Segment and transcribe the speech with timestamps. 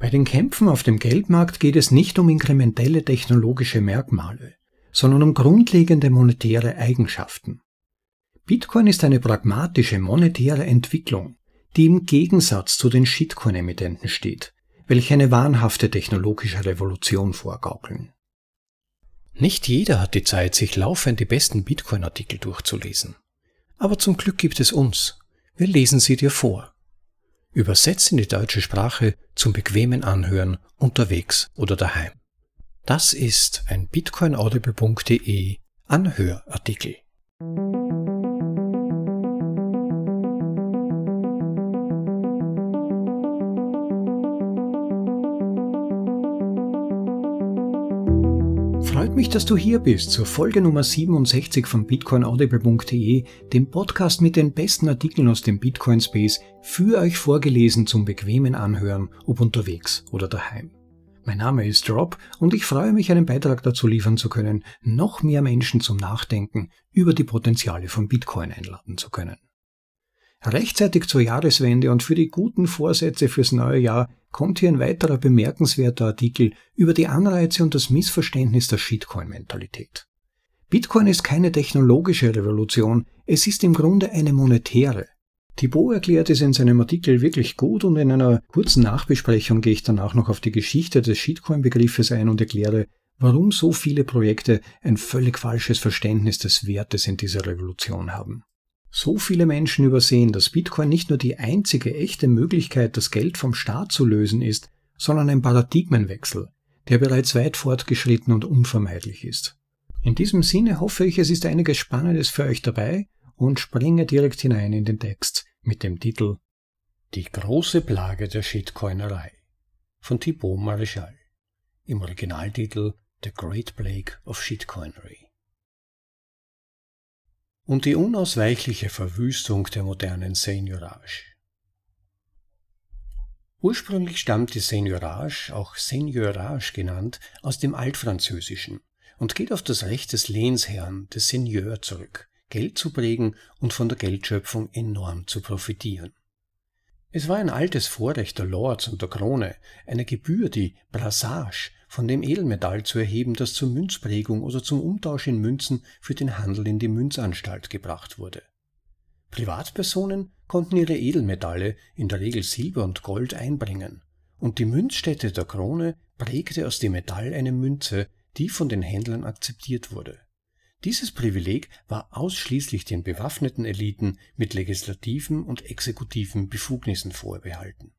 [0.00, 4.54] Bei den Kämpfen auf dem Geldmarkt geht es nicht um inkrementelle technologische Merkmale,
[4.92, 7.60] sondern um grundlegende monetäre Eigenschaften.
[8.46, 11.36] Bitcoin ist eine pragmatische monetäre Entwicklung,
[11.76, 14.54] die im Gegensatz zu den Shitcoin-Emittenten steht,
[14.86, 18.10] welche eine wahnhafte technologische Revolution vorgaukeln.
[19.34, 23.16] Nicht jeder hat die Zeit, sich laufend die besten Bitcoin-Artikel durchzulesen.
[23.76, 25.18] Aber zum Glück gibt es uns.
[25.56, 26.72] Wir lesen sie dir vor
[27.52, 32.12] übersetzt in die deutsche Sprache zum bequemen Anhören unterwegs oder daheim.
[32.86, 36.96] Das ist ein bitcoinaudible.de Anhörartikel.
[49.30, 54.88] Dass du hier bist zur Folge Nummer 67 von bitcoinaudible.de, dem Podcast mit den besten
[54.88, 60.72] Artikeln aus dem Bitcoin Space, für euch vorgelesen zum bequemen Anhören, ob unterwegs oder daheim.
[61.24, 65.22] Mein Name ist Rob und ich freue mich, einen Beitrag dazu liefern zu können, noch
[65.22, 69.36] mehr Menschen zum Nachdenken über die Potenziale von Bitcoin einladen zu können.
[70.44, 75.18] Rechtzeitig zur Jahreswende und für die guten Vorsätze fürs neue Jahr kommt hier ein weiterer
[75.18, 80.06] bemerkenswerter Artikel über die Anreize und das Missverständnis der Shitcoin-Mentalität.
[80.70, 85.06] Bitcoin ist keine technologische Revolution, es ist im Grunde eine monetäre.
[85.56, 89.82] Thibaut erklärt es in seinem Artikel wirklich gut und in einer kurzen Nachbesprechung gehe ich
[89.82, 92.86] danach noch auf die Geschichte des Shitcoin-Begriffes ein und erkläre,
[93.18, 98.42] warum so viele Projekte ein völlig falsches Verständnis des Wertes in dieser Revolution haben.
[98.90, 103.54] So viele Menschen übersehen, dass Bitcoin nicht nur die einzige echte Möglichkeit, das Geld vom
[103.54, 106.48] Staat zu lösen ist, sondern ein Paradigmenwechsel,
[106.88, 109.56] der bereits weit fortgeschritten und unvermeidlich ist.
[110.02, 114.40] In diesem Sinne hoffe ich, es ist einiges Spannendes für euch dabei und springe direkt
[114.40, 116.36] hinein in den Text mit dem Titel
[117.14, 119.32] Die große Plage der Shitcoinerei
[120.00, 121.14] von Thibaut Maréchal
[121.84, 125.29] im Originaltitel The Great Plague of Shitcoinery
[127.64, 131.24] und die unausweichliche Verwüstung der modernen Seigneurage.
[133.62, 138.80] Ursprünglich stammt die Seigneurage, auch Seigneurage genannt, aus dem Altfranzösischen
[139.18, 143.88] und geht auf das Recht des Lehnsherrn, des Seigneur zurück, Geld zu prägen und von
[143.88, 146.14] der Geldschöpfung enorm zu profitieren.
[147.12, 149.56] Es war ein altes Vorrecht der Lords und der Krone,
[149.86, 155.26] eine Gebühr, die Brassage, von dem Edelmetall zu erheben, das zur Münzprägung oder zum Umtausch
[155.26, 158.42] in Münzen für den Handel in die Münzanstalt gebracht wurde.
[159.32, 164.02] Privatpersonen konnten ihre Edelmetalle, in der Regel Silber und Gold, einbringen,
[164.38, 169.24] und die Münzstätte der Krone prägte aus dem Metall eine Münze, die von den Händlern
[169.24, 170.20] akzeptiert wurde.
[170.84, 177.92] Dieses Privileg war ausschließlich den bewaffneten Eliten mit legislativen und exekutiven Befugnissen vorbehalten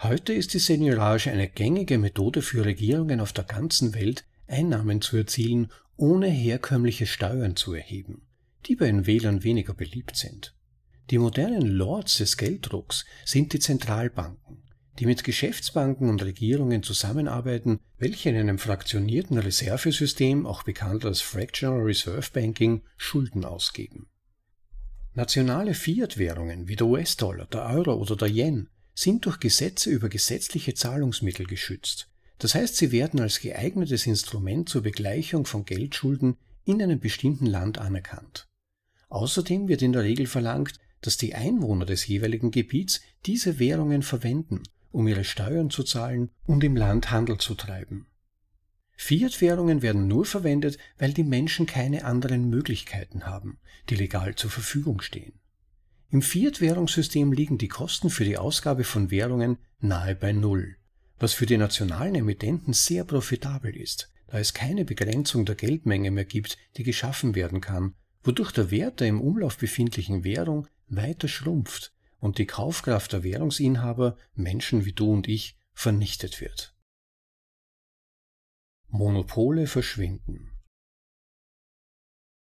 [0.00, 5.16] Heute ist die Seigneurage eine gängige Methode für Regierungen auf der ganzen Welt, Einnahmen zu
[5.16, 8.22] erzielen, ohne herkömmliche Steuern zu erheben,
[8.66, 10.54] die bei den Wählern weniger beliebt sind.
[11.10, 14.62] Die modernen Lords des Gelddrucks sind die Zentralbanken,
[15.00, 21.80] die mit Geschäftsbanken und Regierungen zusammenarbeiten, welche in einem fraktionierten Reservesystem, auch bekannt als Fractional
[21.80, 24.06] Reserve Banking, Schulden ausgeben.
[25.14, 30.74] Nationale Fiat-Währungen wie der US-Dollar, der Euro oder der Yen sind durch Gesetze über gesetzliche
[30.74, 32.08] Zahlungsmittel geschützt.
[32.38, 37.78] Das heißt, sie werden als geeignetes Instrument zur Begleichung von Geldschulden in einem bestimmten Land
[37.78, 38.48] anerkannt.
[39.08, 44.64] Außerdem wird in der Regel verlangt, dass die Einwohner des jeweiligen Gebiets diese Währungen verwenden,
[44.90, 48.08] um ihre Steuern zu zahlen und im Land Handel zu treiben.
[48.96, 53.58] Fiat-Währungen werden nur verwendet, weil die Menschen keine anderen Möglichkeiten haben,
[53.90, 55.34] die legal zur Verfügung stehen.
[56.10, 60.76] Im Fiat-Währungssystem liegen die Kosten für die Ausgabe von Währungen nahe bei Null,
[61.18, 66.24] was für die nationalen Emittenten sehr profitabel ist, da es keine Begrenzung der Geldmenge mehr
[66.24, 71.92] gibt, die geschaffen werden kann, wodurch der Wert der im Umlauf befindlichen Währung weiter schrumpft
[72.20, 76.74] und die Kaufkraft der Währungsinhaber, Menschen wie du und ich, vernichtet wird.
[78.88, 80.50] Monopole verschwinden.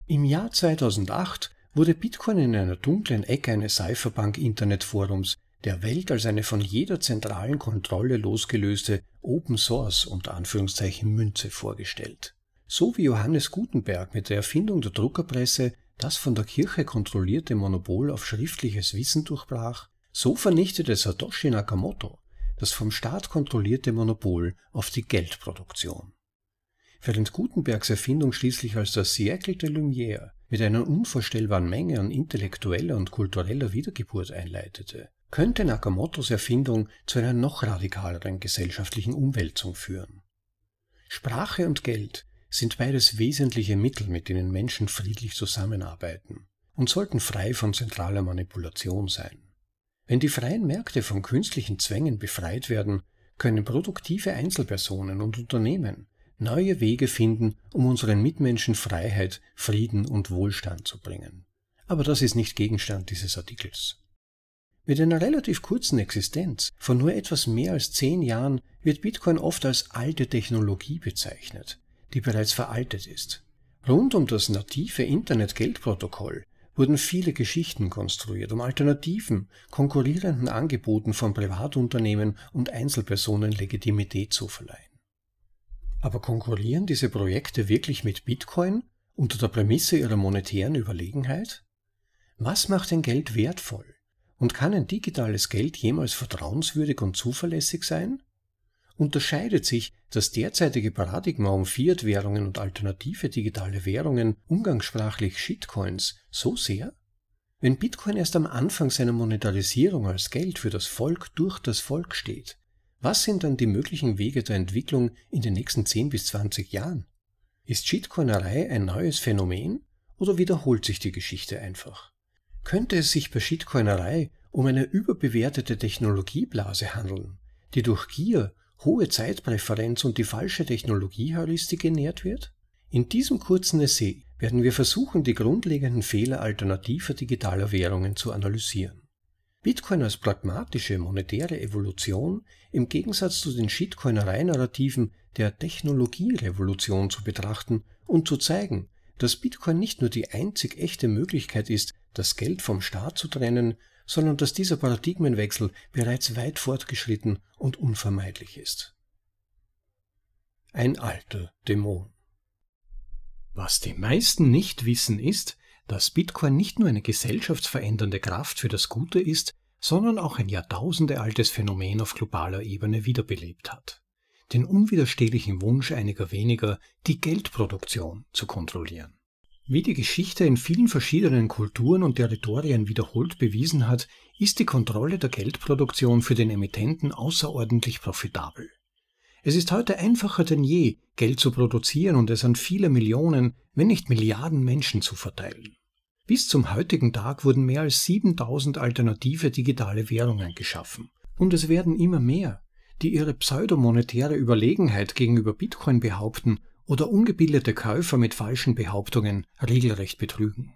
[0.06, 6.42] Im Jahr 2008 wurde Bitcoin in einer dunklen Ecke eines Cypherpunk-Internetforums der Welt als eine
[6.42, 12.34] von jeder zentralen Kontrolle losgelöste Open Source unter Anführungszeichen Münze vorgestellt.
[12.66, 18.10] So wie Johannes Gutenberg mit der Erfindung der Druckerpresse das von der Kirche kontrollierte Monopol
[18.10, 22.18] auf schriftliches Wissen durchbrach, so vernichtete Satoshi Nakamoto
[22.56, 26.12] das vom Staat kontrollierte Monopol auf die Geldproduktion.
[27.02, 32.96] Während Gutenbergs Erfindung schließlich als das Siècle de Lumière mit einer unvorstellbaren Menge an intellektueller
[32.96, 40.22] und kultureller Wiedergeburt einleitete, könnte Nakamotos Erfindung zu einer noch radikaleren gesellschaftlichen Umwälzung führen.
[41.08, 46.46] Sprache und Geld sind beides wesentliche Mittel, mit denen Menschen friedlich zusammenarbeiten
[46.76, 49.42] und sollten frei von zentraler Manipulation sein.
[50.06, 53.02] Wenn die freien Märkte von künstlichen Zwängen befreit werden,
[53.38, 56.06] können produktive Einzelpersonen und Unternehmen
[56.38, 61.44] neue Wege finden, um unseren Mitmenschen Freiheit, Frieden und Wohlstand zu bringen.
[61.86, 64.00] Aber das ist nicht Gegenstand dieses Artikels.
[64.86, 69.64] Mit einer relativ kurzen Existenz von nur etwas mehr als zehn Jahren wird Bitcoin oft
[69.64, 71.80] als alte Technologie bezeichnet,
[72.12, 73.42] die bereits veraltet ist.
[73.88, 76.44] Rund um das native Internet-Geldprotokoll
[76.74, 84.93] wurden viele Geschichten konstruiert, um alternativen, konkurrierenden Angeboten von Privatunternehmen und Einzelpersonen Legitimität zu verleihen.
[86.04, 88.84] Aber konkurrieren diese Projekte wirklich mit Bitcoin
[89.14, 91.64] unter der Prämisse ihrer monetären Überlegenheit?
[92.36, 93.86] Was macht ein Geld wertvoll?
[94.36, 98.22] Und kann ein digitales Geld jemals vertrauenswürdig und zuverlässig sein?
[98.96, 106.92] Unterscheidet sich das derzeitige Paradigma um Fiat-Währungen und alternative digitale Währungen, umgangssprachlich Shitcoins, so sehr?
[107.60, 112.14] Wenn Bitcoin erst am Anfang seiner Monetarisierung als Geld für das Volk durch das Volk
[112.14, 112.58] steht,
[113.04, 117.06] was sind dann die möglichen Wege der Entwicklung in den nächsten 10 bis 20 Jahren?
[117.66, 119.84] Ist Shitcoinerei ein neues Phänomen
[120.16, 122.12] oder wiederholt sich die Geschichte einfach?
[122.62, 127.36] Könnte es sich bei Shitcoinerei um eine überbewertete Technologieblase handeln,
[127.74, 128.54] die durch Gier
[128.86, 132.54] hohe Zeitpräferenz und die falsche Technologieheuristik genährt wird?
[132.88, 139.02] In diesem kurzen Essay werden wir versuchen, die grundlegenden Fehler alternativer digitaler Währungen zu analysieren.
[139.64, 148.26] Bitcoin als pragmatische monetäre Evolution im Gegensatz zu den Shitcoinerei-Narrativen der Technologierevolution zu betrachten und
[148.26, 148.88] zu zeigen,
[149.18, 153.76] dass Bitcoin nicht nur die einzig echte Möglichkeit ist, das Geld vom Staat zu trennen,
[154.06, 158.96] sondern dass dieser Paradigmenwechsel bereits weit fortgeschritten und unvermeidlich ist.
[160.72, 162.12] Ein alter Dämon.
[163.52, 165.56] Was die meisten nicht wissen ist,
[165.86, 169.54] dass Bitcoin nicht nur eine gesellschaftsverändernde Kraft für das Gute ist,
[169.84, 174.00] sondern auch ein jahrtausendealtes Phänomen auf globaler Ebene wiederbelebt hat.
[174.54, 179.18] Den unwiderstehlichen Wunsch einiger weniger, die Geldproduktion zu kontrollieren.
[179.66, 184.08] Wie die Geschichte in vielen verschiedenen Kulturen und Territorien wiederholt bewiesen hat,
[184.38, 188.70] ist die Kontrolle der Geldproduktion für den Emittenten außerordentlich profitabel.
[189.42, 193.88] Es ist heute einfacher denn je, Geld zu produzieren und es an viele Millionen, wenn
[193.88, 195.76] nicht Milliarden Menschen zu verteilen.
[196.26, 201.10] Bis zum heutigen Tag wurden mehr als 7000 alternative digitale Währungen geschaffen.
[201.36, 202.62] Und es werden immer mehr,
[203.02, 210.74] die ihre pseudomonetäre Überlegenheit gegenüber Bitcoin behaupten oder ungebildete Käufer mit falschen Behauptungen regelrecht betrügen.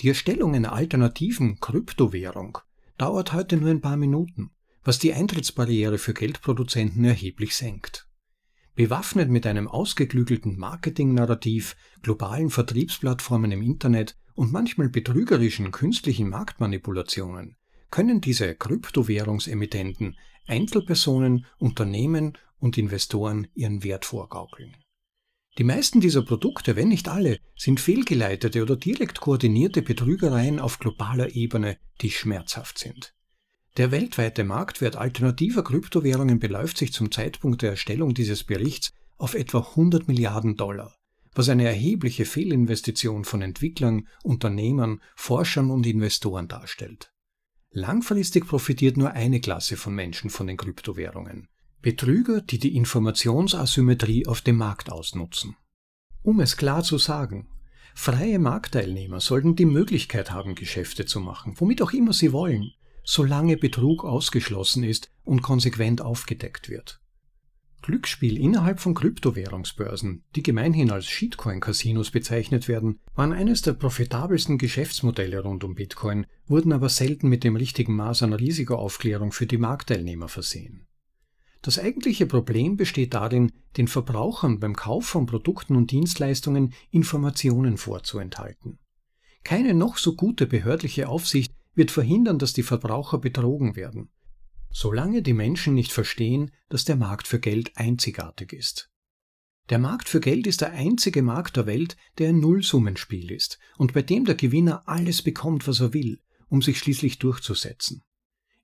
[0.00, 2.58] Die Erstellung einer alternativen Kryptowährung
[2.98, 4.50] dauert heute nur ein paar Minuten,
[4.82, 8.08] was die Eintrittsbarriere für Geldproduzenten erheblich senkt.
[8.74, 17.56] Bewaffnet mit einem ausgeklügelten Marketingnarrativ, globalen Vertriebsplattformen im Internet und manchmal betrügerischen künstlichen Marktmanipulationen
[17.90, 20.16] können diese Kryptowährungsemittenten
[20.46, 24.76] Einzelpersonen, Unternehmen und Investoren ihren Wert vorgaukeln.
[25.58, 31.34] Die meisten dieser Produkte, wenn nicht alle, sind fehlgeleitete oder direkt koordinierte Betrügereien auf globaler
[31.34, 33.14] Ebene, die schmerzhaft sind.
[33.76, 39.58] Der weltweite Marktwert alternativer Kryptowährungen beläuft sich zum Zeitpunkt der Erstellung dieses Berichts auf etwa
[39.58, 40.96] 100 Milliarden Dollar,
[41.40, 47.14] was eine erhebliche Fehlinvestition von Entwicklern, Unternehmern, Forschern und Investoren darstellt.
[47.70, 51.48] Langfristig profitiert nur eine Klasse von Menschen von den Kryptowährungen,
[51.80, 55.56] Betrüger, die die Informationsasymmetrie auf dem Markt ausnutzen.
[56.22, 57.48] Um es klar zu sagen,
[57.94, 63.56] freie Marktteilnehmer sollten die Möglichkeit haben, Geschäfte zu machen, womit auch immer sie wollen, solange
[63.56, 66.99] Betrug ausgeschlossen ist und konsequent aufgedeckt wird.
[67.82, 75.40] Glücksspiel innerhalb von Kryptowährungsbörsen, die gemeinhin als Shitcoin-Casinos bezeichnet werden, waren eines der profitabelsten Geschäftsmodelle
[75.40, 80.28] rund um Bitcoin, wurden aber selten mit dem richtigen Maß an Risikoaufklärung für die Marktteilnehmer
[80.28, 80.86] versehen.
[81.62, 88.78] Das eigentliche Problem besteht darin, den Verbrauchern beim Kauf von Produkten und Dienstleistungen Informationen vorzuenthalten.
[89.44, 94.10] Keine noch so gute behördliche Aufsicht wird verhindern, dass die Verbraucher betrogen werden,
[94.70, 98.90] solange die Menschen nicht verstehen, dass der Markt für Geld einzigartig ist.
[99.68, 103.92] Der Markt für Geld ist der einzige Markt der Welt, der ein Nullsummenspiel ist und
[103.92, 108.02] bei dem der Gewinner alles bekommt, was er will, um sich schließlich durchzusetzen.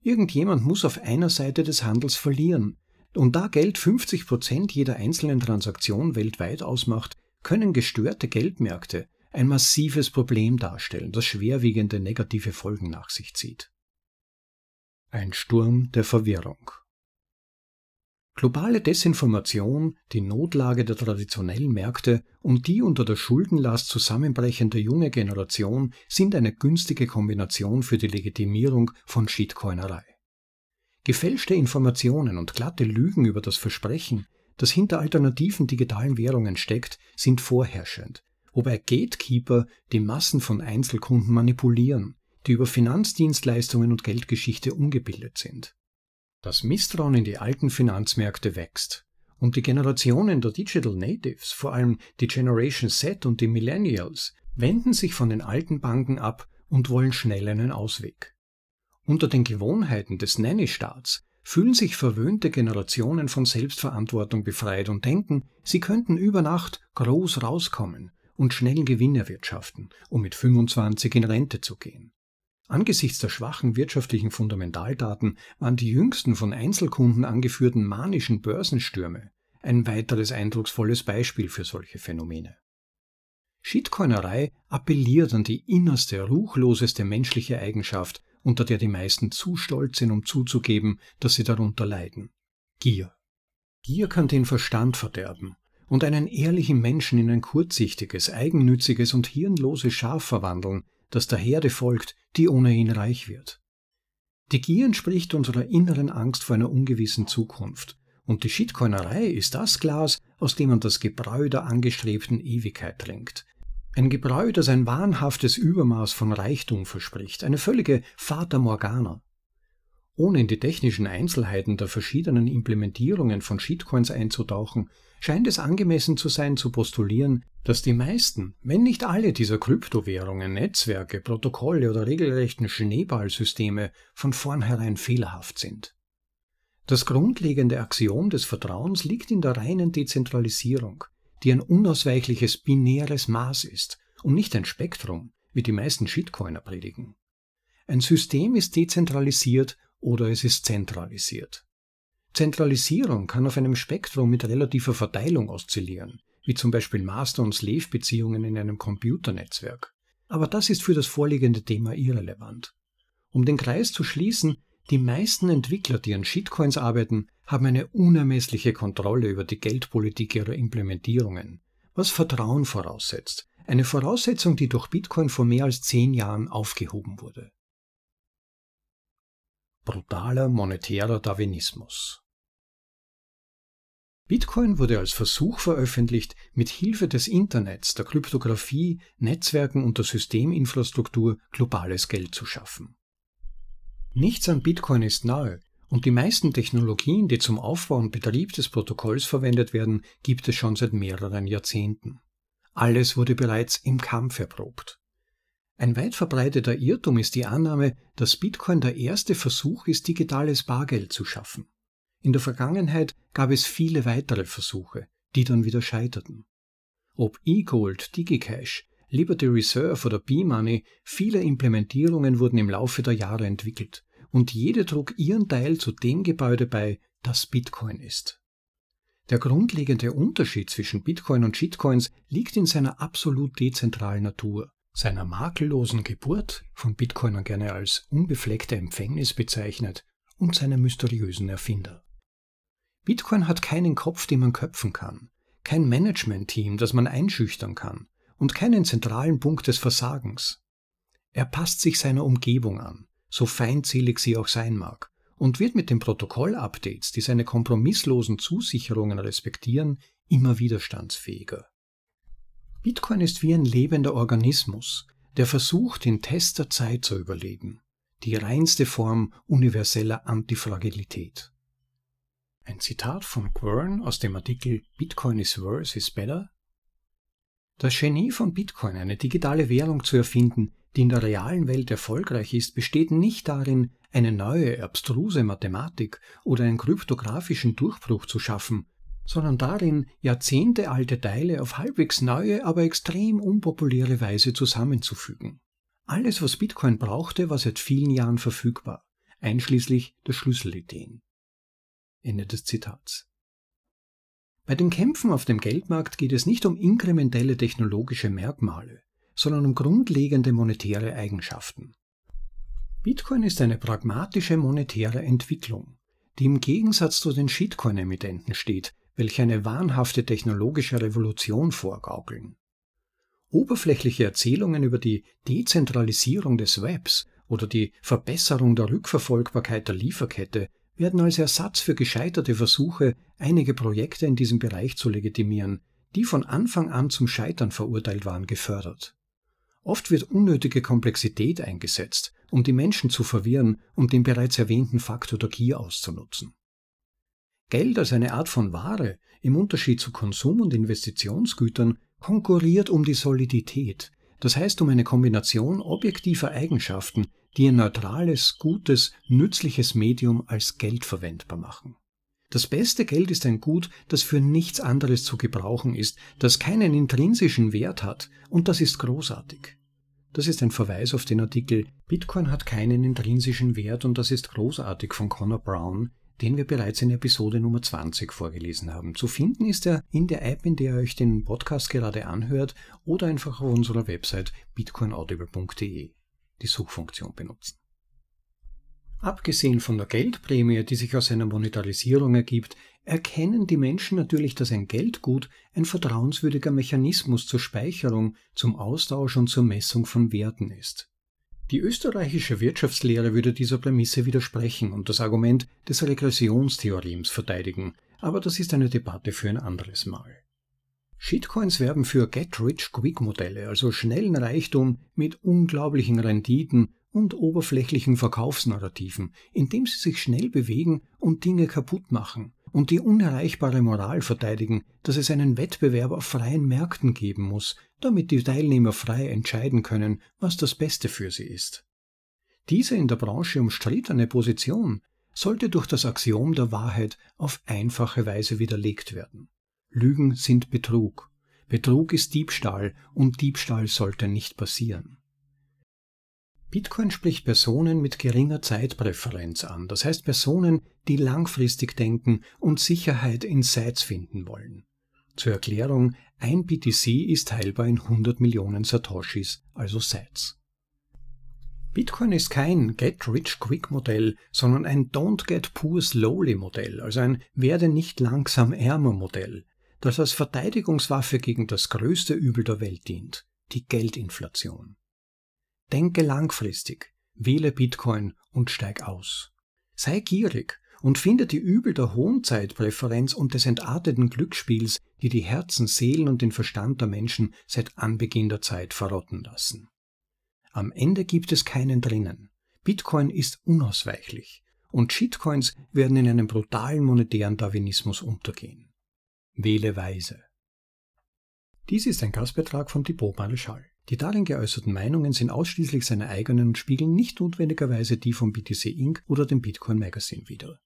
[0.03, 2.79] Irgendjemand muss auf einer Seite des Handels verlieren,
[3.15, 10.11] und da Geld 50 Prozent jeder einzelnen Transaktion weltweit ausmacht, können gestörte Geldmärkte ein massives
[10.11, 13.71] Problem darstellen, das schwerwiegende negative Folgen nach sich zieht.
[15.11, 16.71] Ein Sturm der Verwirrung.
[18.35, 25.95] Globale Desinformation, die Notlage der traditionellen Märkte und die unter der Schuldenlast zusammenbrechende junge Generation
[26.09, 30.05] sind eine günstige Kombination für die Legitimierung von Shitcoinerei.
[31.05, 37.41] Gefälschte Informationen und glatte Lügen über das Versprechen, das hinter alternativen digitalen Währungen steckt, sind
[37.41, 45.75] vorherrschend, wobei Gatekeeper die Massen von Einzelkunden manipulieren, die über Finanzdienstleistungen und Geldgeschichte ungebildet sind.
[46.43, 49.05] Das Misstrauen in die alten Finanzmärkte wächst.
[49.39, 54.93] Und die Generationen der Digital Natives, vor allem die Generation Z und die Millennials, wenden
[54.93, 58.35] sich von den alten Banken ab und wollen schnell einen Ausweg.
[59.05, 65.81] Unter den Gewohnheiten des Nanny-Staats fühlen sich verwöhnte Generationen von Selbstverantwortung befreit und denken, sie
[65.81, 71.77] könnten über Nacht groß rauskommen und schnell Gewinn erwirtschaften, um mit 25 in Rente zu
[71.77, 72.13] gehen.
[72.69, 79.31] Angesichts der schwachen wirtschaftlichen Fundamentaldaten waren die jüngsten von Einzelkunden angeführten manischen Börsenstürme
[79.67, 82.57] ein weiteres eindrucksvolles Beispiel für solche Phänomene.
[83.61, 90.13] Shitcoinerei appelliert an die innerste, ruchloseste menschliche Eigenschaft, unter der die meisten zu stolz sind,
[90.13, 92.31] um zuzugeben, dass sie darunter leiden.
[92.79, 93.13] Gier.
[93.83, 95.57] Gier kann den Verstand verderben
[95.89, 101.71] und einen ehrlichen Menschen in ein kurzsichtiges, eigennütziges und hirnloses Schaf verwandeln, das der Herde
[101.71, 103.61] folgt, die ohne ihn reich wird.
[104.53, 109.79] Die Gier entspricht unserer inneren Angst vor einer ungewissen Zukunft, und die Shitcoinerei ist das
[109.79, 113.47] Glas, aus dem man das Gebräu der angestrebten Ewigkeit trinkt.
[113.95, 119.23] Ein Gebräu, das ein wahnhaftes Übermaß von Reichtum verspricht, eine völlige Fata Morgana.
[120.17, 126.29] Ohne in die technischen Einzelheiten der verschiedenen Implementierungen von Shitcoins einzutauchen, scheint es angemessen zu
[126.29, 132.69] sein zu postulieren, dass die meisten, wenn nicht alle dieser Kryptowährungen, Netzwerke, Protokolle oder regelrechten
[132.69, 135.95] Schneeballsysteme von vornherein fehlerhaft sind.
[136.87, 141.03] Das grundlegende Axiom des Vertrauens liegt in der reinen Dezentralisierung,
[141.43, 147.17] die ein unausweichliches binäres Maß ist und nicht ein Spektrum, wie die meisten Shitcoiner predigen.
[147.89, 151.66] Ein System ist dezentralisiert oder es ist zentralisiert.
[152.37, 158.45] Zentralisierung kann auf einem Spektrum mit relativer Verteilung oszillieren, wie zum Beispiel Master- und Slave-Beziehungen
[158.45, 159.95] in einem Computernetzwerk.
[160.29, 162.75] Aber das ist für das vorliegende Thema irrelevant.
[163.31, 164.59] Um den Kreis zu schließen,
[164.91, 170.53] die meisten Entwickler, die an Shitcoins arbeiten, haben eine unermessliche Kontrolle über die Geldpolitik ihrer
[170.53, 171.63] Implementierungen,
[171.95, 177.51] was Vertrauen voraussetzt, eine Voraussetzung, die durch Bitcoin vor mehr als zehn Jahren aufgehoben wurde
[179.87, 182.26] brutaler monetärer Darwinismus.
[184.29, 191.39] Bitcoin wurde als Versuch veröffentlicht, mit Hilfe des Internets, der Kryptographie, Netzwerken und der Systeminfrastruktur
[191.53, 192.97] globales Geld zu schaffen.
[194.15, 198.69] Nichts an Bitcoin ist neu, und die meisten Technologien, die zum Aufbau und Betrieb des
[198.69, 202.19] Protokolls verwendet werden, gibt es schon seit mehreren Jahrzehnten.
[202.75, 204.99] Alles wurde bereits im Kampf erprobt.
[205.77, 211.13] Ein weit verbreiteter Irrtum ist die Annahme, dass Bitcoin der erste Versuch ist, digitales Bargeld
[211.13, 211.69] zu schaffen.
[212.27, 215.07] In der Vergangenheit gab es viele weitere Versuche,
[215.37, 216.45] die dann wieder scheiterten.
[217.15, 224.05] Ob eGold, DigiCash, Liberty Reserve oder B-Money, viele Implementierungen wurden im Laufe der Jahre entwickelt
[224.33, 228.41] und jede trug ihren Teil zu dem Gebäude bei, das Bitcoin ist.
[229.31, 236.03] Der grundlegende Unterschied zwischen Bitcoin und Shitcoins liegt in seiner absolut dezentralen Natur seiner makellosen
[236.03, 240.05] Geburt, von Bitcoinern gerne als unbefleckte Empfängnis bezeichnet,
[240.39, 242.03] und seinem mysteriösen Erfinder.
[243.07, 245.31] Bitcoin hat keinen Kopf, den man köpfen kann,
[245.63, 250.61] kein Management-Team, das man einschüchtern kann, und keinen zentralen Punkt des Versagens.
[251.33, 255.89] Er passt sich seiner Umgebung an, so feindselig sie auch sein mag, und wird mit
[255.89, 261.69] den Protokoll-Updates, die seine kompromisslosen Zusicherungen respektieren, immer widerstandsfähiger.
[262.83, 267.81] Bitcoin ist wie ein lebender Organismus, der versucht, den Test der Zeit zu überleben.
[268.25, 271.53] Die reinste Form universeller Antifragilität.
[272.69, 276.51] Ein Zitat von Quern aus dem Artikel Bitcoin is worse is better.
[277.79, 282.55] Das Genie von Bitcoin, eine digitale Währung zu erfinden, die in der realen Welt erfolgreich
[282.55, 288.87] ist, besteht nicht darin, eine neue, abstruse Mathematik oder einen kryptografischen Durchbruch zu schaffen,
[289.25, 295.61] sondern darin, jahrzehntealte Teile auf halbwegs neue, aber extrem unpopuläre Weise zusammenzufügen.
[296.05, 299.05] Alles, was Bitcoin brauchte, war seit vielen Jahren verfügbar,
[299.39, 301.23] einschließlich der Schlüsselideen.
[302.27, 303.27] Ende des Zitats.
[304.67, 309.03] Bei den Kämpfen auf dem Geldmarkt geht es nicht um inkrementelle technologische Merkmale,
[309.37, 311.95] sondern um grundlegende monetäre Eigenschaften.
[313.05, 315.97] Bitcoin ist eine pragmatische monetäre Entwicklung,
[316.41, 322.57] die im Gegensatz zu den Shitcoin-Emittenten steht, welche eine wahnhafte technologische Revolution vorgaukeln.
[323.51, 331.21] Oberflächliche Erzählungen über die Dezentralisierung des Webs oder die Verbesserung der Rückverfolgbarkeit der Lieferkette werden
[331.21, 335.81] als Ersatz für gescheiterte Versuche, einige Projekte in diesem Bereich zu legitimieren,
[336.15, 339.15] die von Anfang an zum Scheitern verurteilt waren, gefördert.
[339.83, 345.39] Oft wird unnötige Komplexität eingesetzt, um die Menschen zu verwirren und den bereits erwähnten Faktor
[345.39, 346.55] der Gier auszunutzen.
[347.69, 353.15] Geld als eine Art von Ware, im Unterschied zu Konsum- und Investitionsgütern, konkurriert um die
[353.15, 357.27] Solidität, das heißt um eine Kombination objektiver Eigenschaften,
[357.57, 361.97] die ein neutrales, gutes, nützliches Medium als Geld verwendbar machen.
[362.51, 366.95] Das beste Geld ist ein Gut, das für nichts anderes zu gebrauchen ist, das keinen
[366.95, 369.77] intrinsischen Wert hat, und das ist großartig.
[370.33, 374.51] Das ist ein Verweis auf den Artikel Bitcoin hat keinen intrinsischen Wert und das ist
[374.51, 376.11] großartig von Connor Brown,
[376.43, 379.15] den wir bereits in Episode Nummer 20 vorgelesen haben.
[379.15, 382.75] Zu finden ist er in der App, in der ihr euch den Podcast gerade anhört
[383.05, 386.13] oder einfach auf unserer Website bitcoinaudible.de
[386.63, 387.77] die Suchfunktion benutzen.
[389.19, 394.73] Abgesehen von der Geldprämie, die sich aus einer Monetarisierung ergibt, erkennen die Menschen natürlich, dass
[394.73, 401.11] ein Geldgut ein vertrauenswürdiger Mechanismus zur Speicherung, zum Austausch und zur Messung von Werten ist.
[401.71, 408.61] Die österreichische Wirtschaftslehre würde dieser Prämisse widersprechen und das Argument des Regressionstheorems verteidigen, aber das
[408.61, 410.46] ist eine Debatte für ein anderes Mal.
[411.19, 419.99] Shitcoins werben für Get-Rich-Quick-Modelle, also schnellen Reichtum mit unglaublichen Renditen und oberflächlichen Verkaufsnarrativen, indem sie
[419.99, 425.57] sich schnell bewegen und Dinge kaputt machen und die unerreichbare Moral verteidigen, dass es einen
[425.57, 431.09] Wettbewerb auf freien Märkten geben muss, damit die Teilnehmer frei entscheiden können, was das Beste
[431.09, 431.87] für sie ist.
[432.69, 435.01] Diese in der Branche umstrittene Position
[435.33, 439.49] sollte durch das Axiom der Wahrheit auf einfache Weise widerlegt werden.
[439.91, 441.31] Lügen sind Betrug.
[441.69, 445.19] Betrug ist Diebstahl und Diebstahl sollte nicht passieren.
[446.71, 453.45] Bitcoin spricht Personen mit geringer Zeitpräferenz an, das heißt Personen, die langfristig denken und Sicherheit
[453.45, 454.85] in Sites finden wollen.
[455.37, 460.59] Zur Erklärung, ein BTC ist teilbar in 100 Millionen Satoshis, also Sites.
[461.95, 467.89] Bitcoin ist kein Get-Rich-Quick-Modell, sondern ein Don't-Get-Poor-Slowly-Modell, also ein Werde
[470.01, 474.97] das als Verteidigungswaffe gegen das größte Übel der Welt dient, die Geldinflation.
[475.93, 479.53] Denke langfristig, wähle Bitcoin und steig aus.
[479.95, 485.41] Sei gierig und finde die Übel der hohen Zeitpräferenz und des entarteten Glücksspiels, die die
[485.41, 489.89] Herzen, Seelen und den Verstand der Menschen seit Anbeginn der Zeit verrotten lassen.
[490.73, 492.51] Am Ende gibt es keinen drinnen.
[492.85, 498.86] Bitcoin ist unausweichlich und Shitcoins werden in einem brutalen monetären Darwinismus untergehen.
[499.57, 500.43] Wähle weise.
[501.89, 503.85] Dies ist ein Gastbeitrag von Thibaut Mareschal.
[504.09, 508.87] Die darin geäußerten Meinungen sind ausschließlich seine eigenen und spiegeln nicht notwendigerweise die von BTC
[508.87, 509.25] Inc.
[509.27, 510.79] oder dem Bitcoin Magazine wider.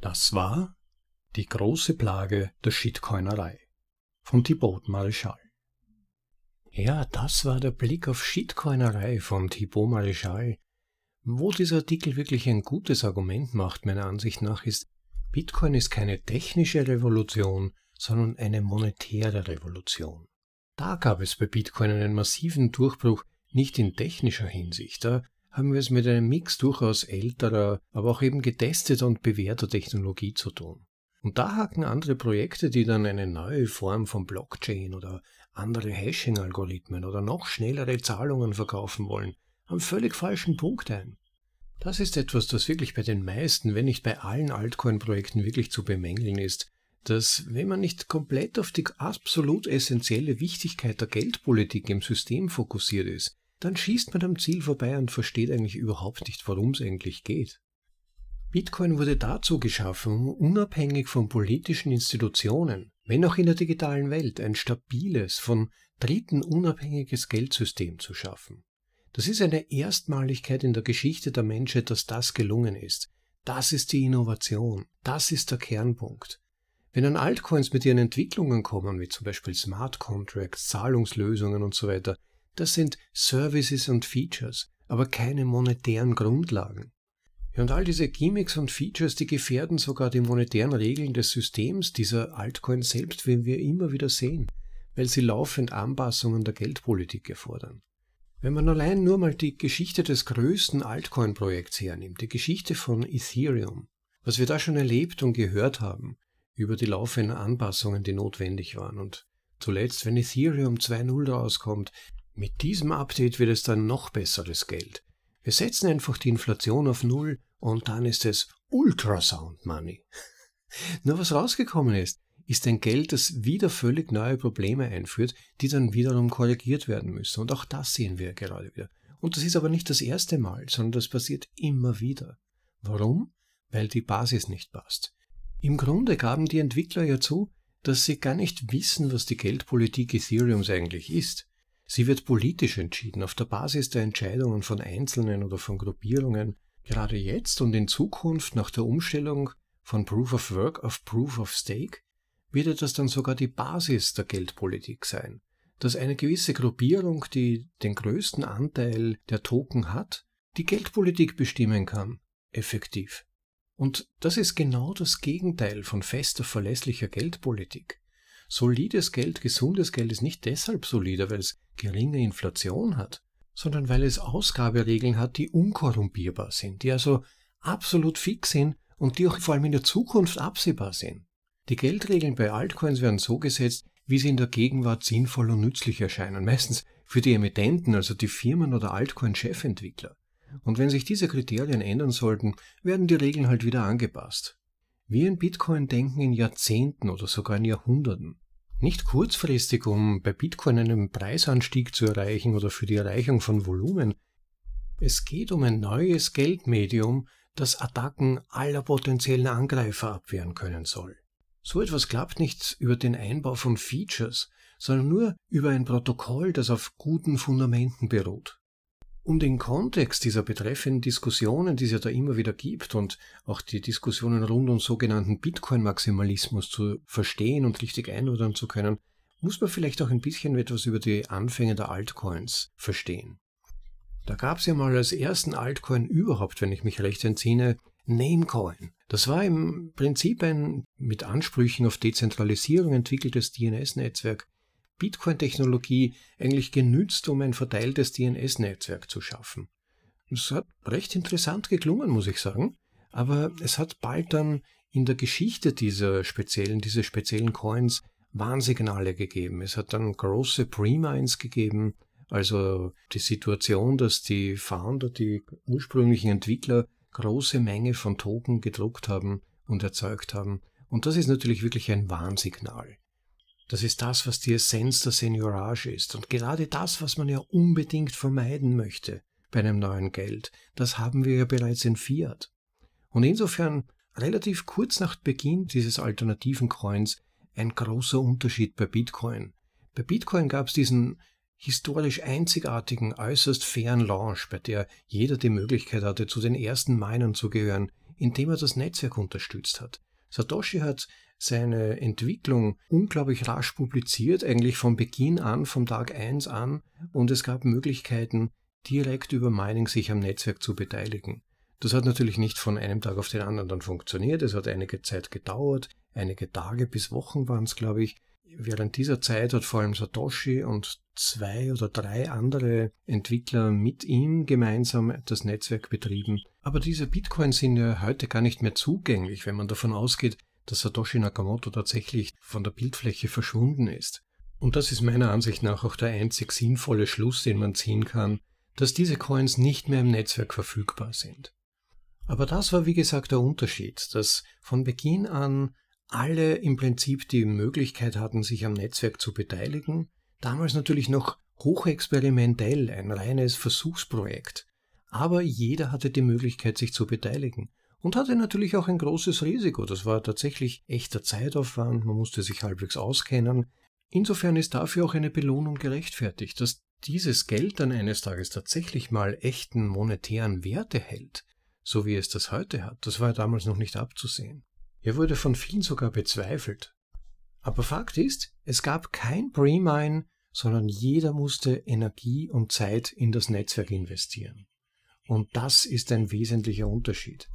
[0.00, 0.76] Das war
[1.36, 3.60] die große Plage der Shitcoinerei
[4.22, 5.38] von Thibaut Mareschal.
[6.70, 10.58] Ja, das war der Blick auf Shitcoinerei von Thibaut Mareschal.
[11.22, 14.88] Wo dieser Artikel wirklich ein gutes Argument macht, meiner Ansicht nach, ist,
[15.36, 20.28] Bitcoin ist keine technische Revolution, sondern eine monetäre Revolution.
[20.76, 23.22] Da gab es bei Bitcoin einen massiven Durchbruch,
[23.52, 25.04] nicht in technischer Hinsicht.
[25.04, 29.68] Da haben wir es mit einem Mix durchaus älterer, aber auch eben getesteter und bewährter
[29.68, 30.86] Technologie zu tun.
[31.20, 35.20] Und da haken andere Projekte, die dann eine neue Form von Blockchain oder
[35.52, 39.34] andere Hashing-Algorithmen oder noch schnellere Zahlungen verkaufen wollen,
[39.66, 41.18] am völlig falschen Punkt ein.
[41.80, 45.84] Das ist etwas, das wirklich bei den meisten, wenn nicht bei allen Altcoin-Projekten wirklich zu
[45.84, 46.72] bemängeln ist,
[47.04, 53.06] dass wenn man nicht komplett auf die absolut essentielle Wichtigkeit der Geldpolitik im System fokussiert
[53.06, 57.22] ist, dann schießt man am Ziel vorbei und versteht eigentlich überhaupt nicht, worum es eigentlich
[57.22, 57.60] geht.
[58.50, 64.40] Bitcoin wurde dazu geschaffen, um unabhängig von politischen Institutionen, wenn auch in der digitalen Welt,
[64.40, 68.64] ein stabiles, von Dritten unabhängiges Geldsystem zu schaffen.
[69.16, 73.08] Das ist eine Erstmaligkeit in der Geschichte der Menschheit, dass das gelungen ist.
[73.46, 74.84] Das ist die Innovation.
[75.04, 76.38] Das ist der Kernpunkt.
[76.92, 81.88] Wenn dann Altcoins mit ihren Entwicklungen kommen, wie zum Beispiel Smart Contracts, Zahlungslösungen und so
[81.88, 82.18] weiter,
[82.56, 86.92] das sind Services und Features, aber keine monetären Grundlagen.
[87.56, 91.94] Ja, und all diese Gimmicks und Features, die gefährden sogar die monetären Regeln des Systems
[91.94, 94.52] dieser Altcoins selbst, wie wir immer wieder sehen,
[94.94, 97.80] weil sie laufend Anpassungen der Geldpolitik erfordern.
[98.40, 103.88] Wenn man allein nur mal die Geschichte des größten Altcoin-Projekts hernimmt, die Geschichte von Ethereum,
[104.24, 106.18] was wir da schon erlebt und gehört haben,
[106.54, 108.98] über die laufenden Anpassungen, die notwendig waren.
[108.98, 109.26] Und
[109.58, 111.92] zuletzt, wenn Ethereum 2.0 rauskommt,
[112.34, 115.02] mit diesem Update wird es dann noch besseres Geld.
[115.42, 120.04] Wir setzen einfach die Inflation auf Null und dann ist es Ultrasound Money.
[121.04, 125.92] Nur was rausgekommen ist, ist ein Geld, das wieder völlig neue Probleme einführt, die dann
[125.92, 127.40] wiederum korrigiert werden müssen.
[127.40, 128.88] Und auch das sehen wir gerade wieder.
[129.18, 132.38] Und das ist aber nicht das erste Mal, sondern das passiert immer wieder.
[132.82, 133.32] Warum?
[133.70, 135.14] Weil die Basis nicht passt.
[135.60, 137.50] Im Grunde gaben die Entwickler ja zu,
[137.82, 141.48] dass sie gar nicht wissen, was die Geldpolitik Ethereums eigentlich ist.
[141.86, 146.56] Sie wird politisch entschieden, auf der Basis der Entscheidungen von Einzelnen oder von Gruppierungen.
[146.84, 149.50] Gerade jetzt und in Zukunft nach der Umstellung
[149.82, 151.98] von Proof of Work auf Proof of Stake
[152.50, 155.40] wird das dann sogar die Basis der Geldpolitik sein,
[155.78, 162.20] dass eine gewisse Gruppierung, die den größten Anteil der Token hat, die Geldpolitik bestimmen kann,
[162.52, 163.26] effektiv.
[163.76, 168.00] Und das ist genau das Gegenteil von fester, verlässlicher Geldpolitik.
[168.48, 173.22] Solides Geld, gesundes Geld ist nicht deshalb solider, weil es geringe Inflation hat,
[173.54, 177.24] sondern weil es Ausgaberegeln hat, die unkorrumpierbar sind, die also
[177.60, 181.25] absolut fix sind und die auch vor allem in der Zukunft absehbar sind.
[181.68, 186.00] Die Geldregeln bei Altcoins werden so gesetzt, wie sie in der Gegenwart sinnvoll und nützlich
[186.00, 190.16] erscheinen, meistens für die Emittenten, also die Firmen oder Altcoin-Chefentwickler.
[190.62, 194.58] Und wenn sich diese Kriterien ändern sollten, werden die Regeln halt wieder angepasst.
[195.08, 198.40] Wir in Bitcoin denken in Jahrzehnten oder sogar in Jahrhunderten.
[198.78, 204.14] Nicht kurzfristig, um bei Bitcoin einen Preisanstieg zu erreichen oder für die Erreichung von Volumen.
[205.00, 211.16] Es geht um ein neues Geldmedium, das Attacken aller potenziellen Angreifer abwehren können soll.
[211.68, 216.70] So etwas klappt nicht über den Einbau von Features, sondern nur über ein Protokoll, das
[216.70, 218.60] auf guten Fundamenten beruht.
[219.24, 223.60] Um den Kontext dieser betreffenden Diskussionen, die es ja da immer wieder gibt und auch
[223.62, 228.98] die Diskussionen rund um sogenannten Bitcoin-Maximalismus zu verstehen und richtig einordnen zu können,
[229.40, 233.40] muss man vielleicht auch ein bisschen etwas über die Anfänge der Altcoins verstehen.
[234.24, 237.76] Da gab es ja mal als ersten Altcoin überhaupt, wenn ich mich recht entsinne,
[238.06, 238.92] Namecoin.
[239.08, 244.46] Das war im Prinzip ein mit Ansprüchen auf Dezentralisierung entwickeltes DNS-Netzwerk,
[244.98, 249.68] Bitcoin-Technologie eigentlich genützt, um ein verteiltes DNS-Netzwerk zu schaffen.
[250.30, 252.76] Es hat recht interessant geklungen, muss ich sagen,
[253.10, 259.62] aber es hat bald dann in der Geschichte dieser speziellen, diese speziellen Coins Warnsignale gegeben.
[259.62, 261.94] Es hat dann große Pre-Mines gegeben,
[262.28, 269.40] also die Situation, dass die Founder, die ursprünglichen Entwickler große Menge von Token gedruckt haben
[269.66, 270.60] und erzeugt haben.
[270.88, 272.98] Und das ist natürlich wirklich ein Warnsignal.
[273.68, 276.14] Das ist das, was die Essenz der Seniorage ist.
[276.14, 281.24] Und gerade das, was man ja unbedingt vermeiden möchte bei einem neuen Geld, das haben
[281.24, 282.52] wir ja bereits in Fiat.
[283.08, 287.22] Und insofern relativ kurz nach Beginn dieses alternativen Coins
[287.54, 289.54] ein großer Unterschied bei Bitcoin.
[289.94, 291.18] Bei Bitcoin gab es diesen
[291.56, 297.34] historisch einzigartigen, äußerst fairen Launch, bei der jeder die Möglichkeit hatte, zu den ersten Minern
[297.34, 300.00] zu gehören, indem er das Netzwerk unterstützt hat.
[300.30, 306.82] Satoshi hat seine Entwicklung unglaublich rasch publiziert, eigentlich von Beginn an, vom Tag 1 an,
[307.12, 308.50] und es gab Möglichkeiten,
[308.88, 311.42] direkt über Mining sich am Netzwerk zu beteiligen.
[311.80, 315.02] Das hat natürlich nicht von einem Tag auf den anderen dann funktioniert, es hat einige
[315.02, 318.16] Zeit gedauert, einige Tage bis Wochen waren es, glaube ich.
[318.58, 324.46] Während dieser Zeit hat vor allem Satoshi und zwei oder drei andere Entwickler mit ihm
[324.46, 326.40] gemeinsam das Netzwerk betrieben.
[326.62, 330.80] Aber diese Bitcoins sind ja heute gar nicht mehr zugänglich, wenn man davon ausgeht, dass
[330.80, 334.22] Satoshi Nakamoto tatsächlich von der Bildfläche verschwunden ist.
[334.58, 338.40] Und das ist meiner Ansicht nach auch der einzig sinnvolle Schluss, den man ziehen kann,
[338.74, 341.52] dass diese Coins nicht mehr im Netzwerk verfügbar sind.
[342.26, 345.74] Aber das war wie gesagt der Unterschied, dass von Beginn an
[346.08, 350.08] alle im Prinzip die Möglichkeit hatten, sich am Netzwerk zu beteiligen,
[350.40, 354.66] damals natürlich noch hochexperimentell, ein reines Versuchsprojekt,
[355.08, 359.84] aber jeder hatte die Möglichkeit, sich zu beteiligen und hatte natürlich auch ein großes Risiko.
[359.84, 363.66] Das war tatsächlich echter Zeitaufwand, man musste sich halbwegs auskennen.
[364.10, 369.36] Insofern ist dafür auch eine Belohnung gerechtfertigt, dass dieses Geld dann eines Tages tatsächlich mal
[369.40, 371.44] echten monetären Wert erhält,
[371.82, 372.98] so wie es das heute hat.
[373.00, 374.64] Das war damals noch nicht abzusehen.
[375.02, 376.94] Er wurde von vielen sogar bezweifelt.
[377.60, 383.48] Aber Fakt ist, es gab kein Pre-Mine, sondern jeder musste Energie und Zeit in das
[383.48, 384.66] Netzwerk investieren.
[385.28, 387.50] Und das ist ein wesentlicher Unterschied.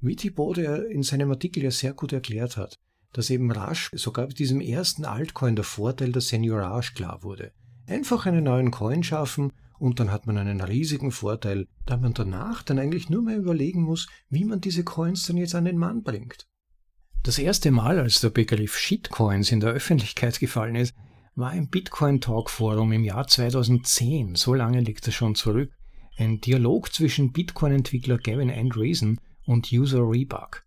[0.00, 2.80] Wie Thibaut in seinem Artikel ja sehr gut erklärt hat,
[3.12, 7.52] dass eben rasch sogar bei diesem ersten Altcoin der Vorteil der Seniorage klar wurde.
[7.86, 12.62] Einfach einen neuen Coin schaffen und dann hat man einen riesigen Vorteil, da man danach
[12.62, 16.02] dann eigentlich nur mehr überlegen muss, wie man diese Coins dann jetzt an den Mann
[16.02, 16.48] bringt.
[17.24, 20.92] Das erste Mal, als der Begriff Shitcoins in der Öffentlichkeit gefallen ist,
[21.36, 25.70] war im Bitcoin Talk Forum im Jahr 2010, so lange liegt es schon zurück,
[26.16, 30.64] ein Dialog zwischen Bitcoin-Entwickler Gavin Andreessen und User Reebok.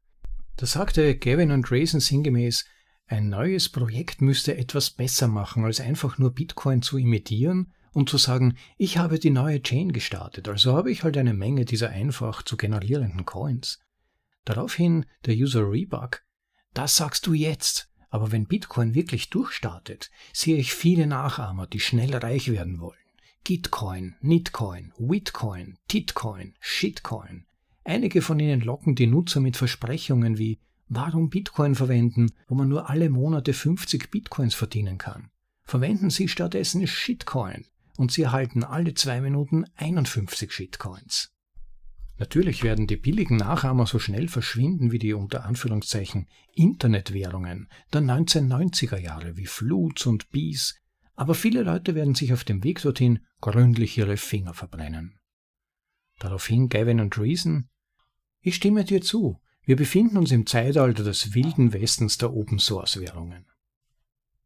[0.55, 2.63] Da sagte Gavin Andreessen sinngemäß,
[3.07, 8.17] ein neues Projekt müsste etwas besser machen, als einfach nur Bitcoin zu imitieren und zu
[8.17, 12.43] sagen, ich habe die neue Chain gestartet, also habe ich halt eine Menge dieser einfach
[12.43, 13.81] zu generierenden Coins.
[14.45, 16.24] Daraufhin der User Reebok,
[16.77, 22.15] das sagst du jetzt, aber wenn Bitcoin wirklich durchstartet, sehe ich viele Nachahmer, die schnell
[22.15, 22.99] reich werden wollen.
[23.43, 27.45] Gitcoin, Nitcoin, Witcoin, Titcoin, Shitcoin.
[27.83, 32.89] Einige von ihnen locken die Nutzer mit Versprechungen wie Warum Bitcoin verwenden, wo man nur
[32.89, 35.29] alle Monate 50 Bitcoins verdienen kann?
[35.63, 37.65] Verwenden Sie stattdessen Shitcoin
[37.97, 41.34] und Sie erhalten alle zwei Minuten 51 Shitcoins.
[42.17, 48.97] Natürlich werden die billigen Nachahmer so schnell verschwinden wie die unter Anführungszeichen Internetwährungen der 1990er
[48.97, 50.79] Jahre wie Floods und Bees,
[51.15, 55.19] aber viele Leute werden sich auf dem Weg dorthin gründlich ihre Finger verbrennen.
[56.19, 57.69] Daraufhin Gavin und Reason,
[58.39, 63.45] ich stimme dir zu, wir befinden uns im Zeitalter des wilden Westens der Open-Source-Währungen.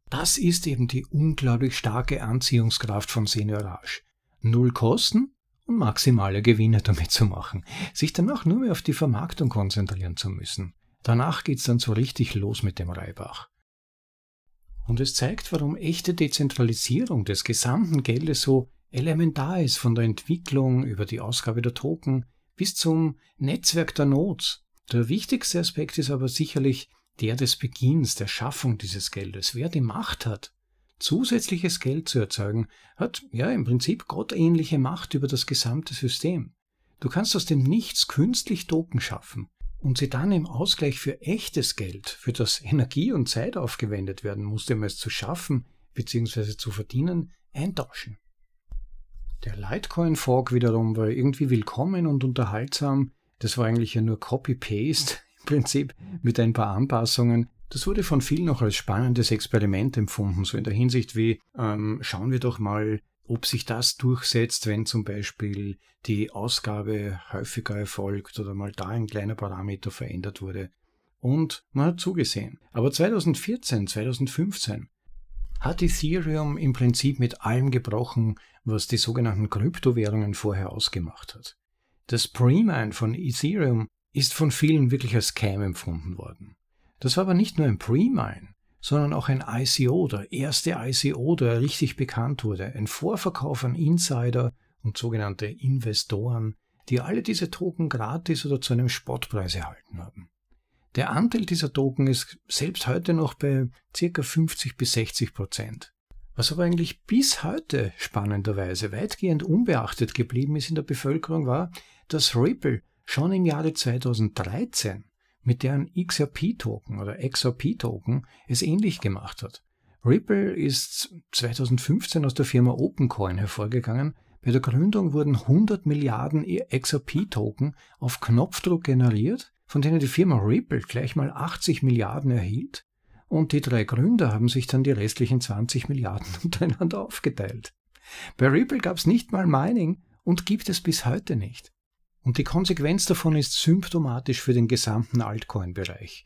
[0.08, 4.02] Das ist eben die unglaublich starke Anziehungskraft von Seniorage.
[4.40, 5.34] Null Kosten
[5.76, 10.74] maximale Gewinne damit zu machen, sich danach nur mehr auf die Vermarktung konzentrieren zu müssen.
[11.02, 13.48] Danach geht's dann so richtig los mit dem Reibach.
[14.86, 20.84] Und es zeigt, warum echte Dezentralisierung des gesamten Geldes so elementar ist, von der Entwicklung
[20.84, 26.28] über die Ausgabe der Token bis zum Netzwerk der Nodes, der wichtigste Aspekt ist aber
[26.28, 29.54] sicherlich der des Beginns, der Schaffung dieses Geldes.
[29.54, 30.52] Wer die Macht hat,
[31.00, 36.52] zusätzliches Geld zu erzeugen, hat ja im Prinzip gottähnliche Macht über das gesamte System.
[37.00, 41.74] Du kannst aus dem Nichts künstlich Token schaffen und sie dann im Ausgleich für echtes
[41.74, 46.56] Geld, für das Energie und Zeit aufgewendet werden musste, um es zu schaffen bzw.
[46.56, 48.18] zu verdienen, eintauschen.
[49.44, 55.16] Der Litecoin Fork wiederum war irgendwie willkommen und unterhaltsam, das war eigentlich ja nur Copy-Paste
[55.40, 57.48] im Prinzip mit ein paar Anpassungen.
[57.70, 62.00] Das wurde von vielen noch als spannendes Experiment empfunden, so in der Hinsicht wie, ähm,
[62.02, 68.40] schauen wir doch mal, ob sich das durchsetzt, wenn zum Beispiel die Ausgabe häufiger erfolgt
[68.40, 70.70] oder mal da ein kleiner Parameter verändert wurde.
[71.20, 72.58] Und man hat zugesehen.
[72.72, 74.88] Aber 2014, 2015
[75.60, 81.56] hat Ethereum im Prinzip mit allem gebrochen, was die sogenannten Kryptowährungen vorher ausgemacht hat.
[82.08, 86.56] Das Pre-Mine von Ethereum ist von vielen wirklich als Scam empfunden worden.
[87.00, 91.60] Das war aber nicht nur ein Pre-Mine, sondern auch ein ICO, der erste ICO, der
[91.60, 96.56] richtig bekannt wurde, ein Vorverkauf an Insider und sogenannte Investoren,
[96.88, 100.30] die alle diese Token gratis oder zu einem Spottpreis erhalten haben.
[100.96, 104.22] Der Anteil dieser Token ist selbst heute noch bei ca.
[104.22, 105.92] 50 bis 60 Prozent.
[106.34, 111.70] Was aber eigentlich bis heute spannenderweise weitgehend unbeachtet geblieben ist in der Bevölkerung war,
[112.08, 115.04] dass Ripple schon im Jahre 2013
[115.42, 119.62] mit deren XRP-Token oder XRP-Token es ähnlich gemacht hat.
[120.04, 124.14] Ripple ist 2015 aus der Firma OpenCoin hervorgegangen.
[124.42, 130.80] Bei der Gründung wurden 100 Milliarden XRP-Token auf Knopfdruck generiert, von denen die Firma Ripple
[130.80, 132.86] gleich mal 80 Milliarden erhielt
[133.30, 137.72] und die drei Gründer haben sich dann die restlichen 20 Milliarden untereinander aufgeteilt.
[138.36, 141.72] Bei Ripple gab es nicht mal Mining und gibt es bis heute nicht.
[142.22, 146.24] Und die Konsequenz davon ist symptomatisch für den gesamten Altcoin-Bereich.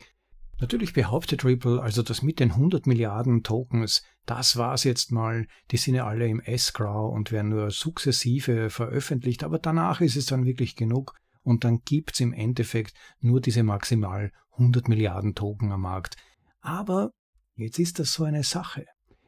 [0.61, 5.77] Natürlich behauptet Ripple also, dass mit den 100 Milliarden Tokens, das war's jetzt mal, die
[5.77, 10.45] sind ja alle im Escrow und werden nur sukzessive veröffentlicht, aber danach ist es dann
[10.45, 16.17] wirklich genug und dann gibt's im Endeffekt nur diese maximal 100 Milliarden Token am Markt.
[16.61, 17.11] Aber
[17.57, 18.87] jetzt ist das so eine Sache.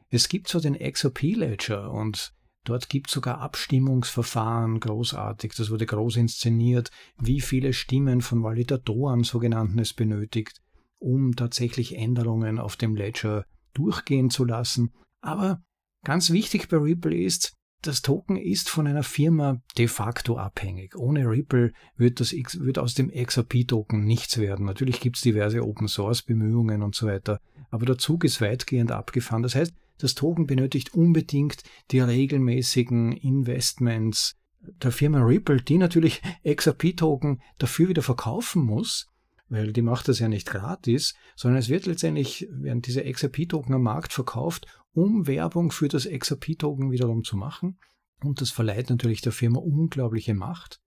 [0.09, 2.33] Es gibt so den XOP-Ledger und
[2.67, 9.23] dort gibt es sogar Abstimmungsverfahren, großartig, das wurde groß inszeniert, wie viele Stimmen von Validatoren
[9.23, 10.61] sogenannten es benötigt,
[10.99, 14.91] um tatsächlich Änderungen auf dem Ledger durchgehen zu lassen.
[15.21, 15.61] Aber
[16.03, 17.53] ganz wichtig bei Ripple ist,
[17.83, 20.95] das Token ist von einer Firma de facto abhängig.
[20.95, 24.65] Ohne Ripple wird, das, wird aus dem XRP-Token nichts werden.
[24.65, 29.43] Natürlich gibt es diverse Open-Source-Bemühungen und so weiter, aber der Zug ist weitgehend abgefahren.
[29.43, 37.41] Das heißt, das Token benötigt unbedingt die regelmäßigen Investments der Firma Ripple, die natürlich XRP-Token
[37.57, 39.07] dafür wieder verkaufen muss,
[39.49, 43.83] weil die macht das ja nicht gratis, sondern es wird letztendlich, werden diese XRP-Token am
[43.83, 47.77] Markt verkauft, um Werbung für das XRP-Token wiederum zu machen.
[48.23, 50.79] Und das verleiht natürlich der Firma unglaubliche Macht.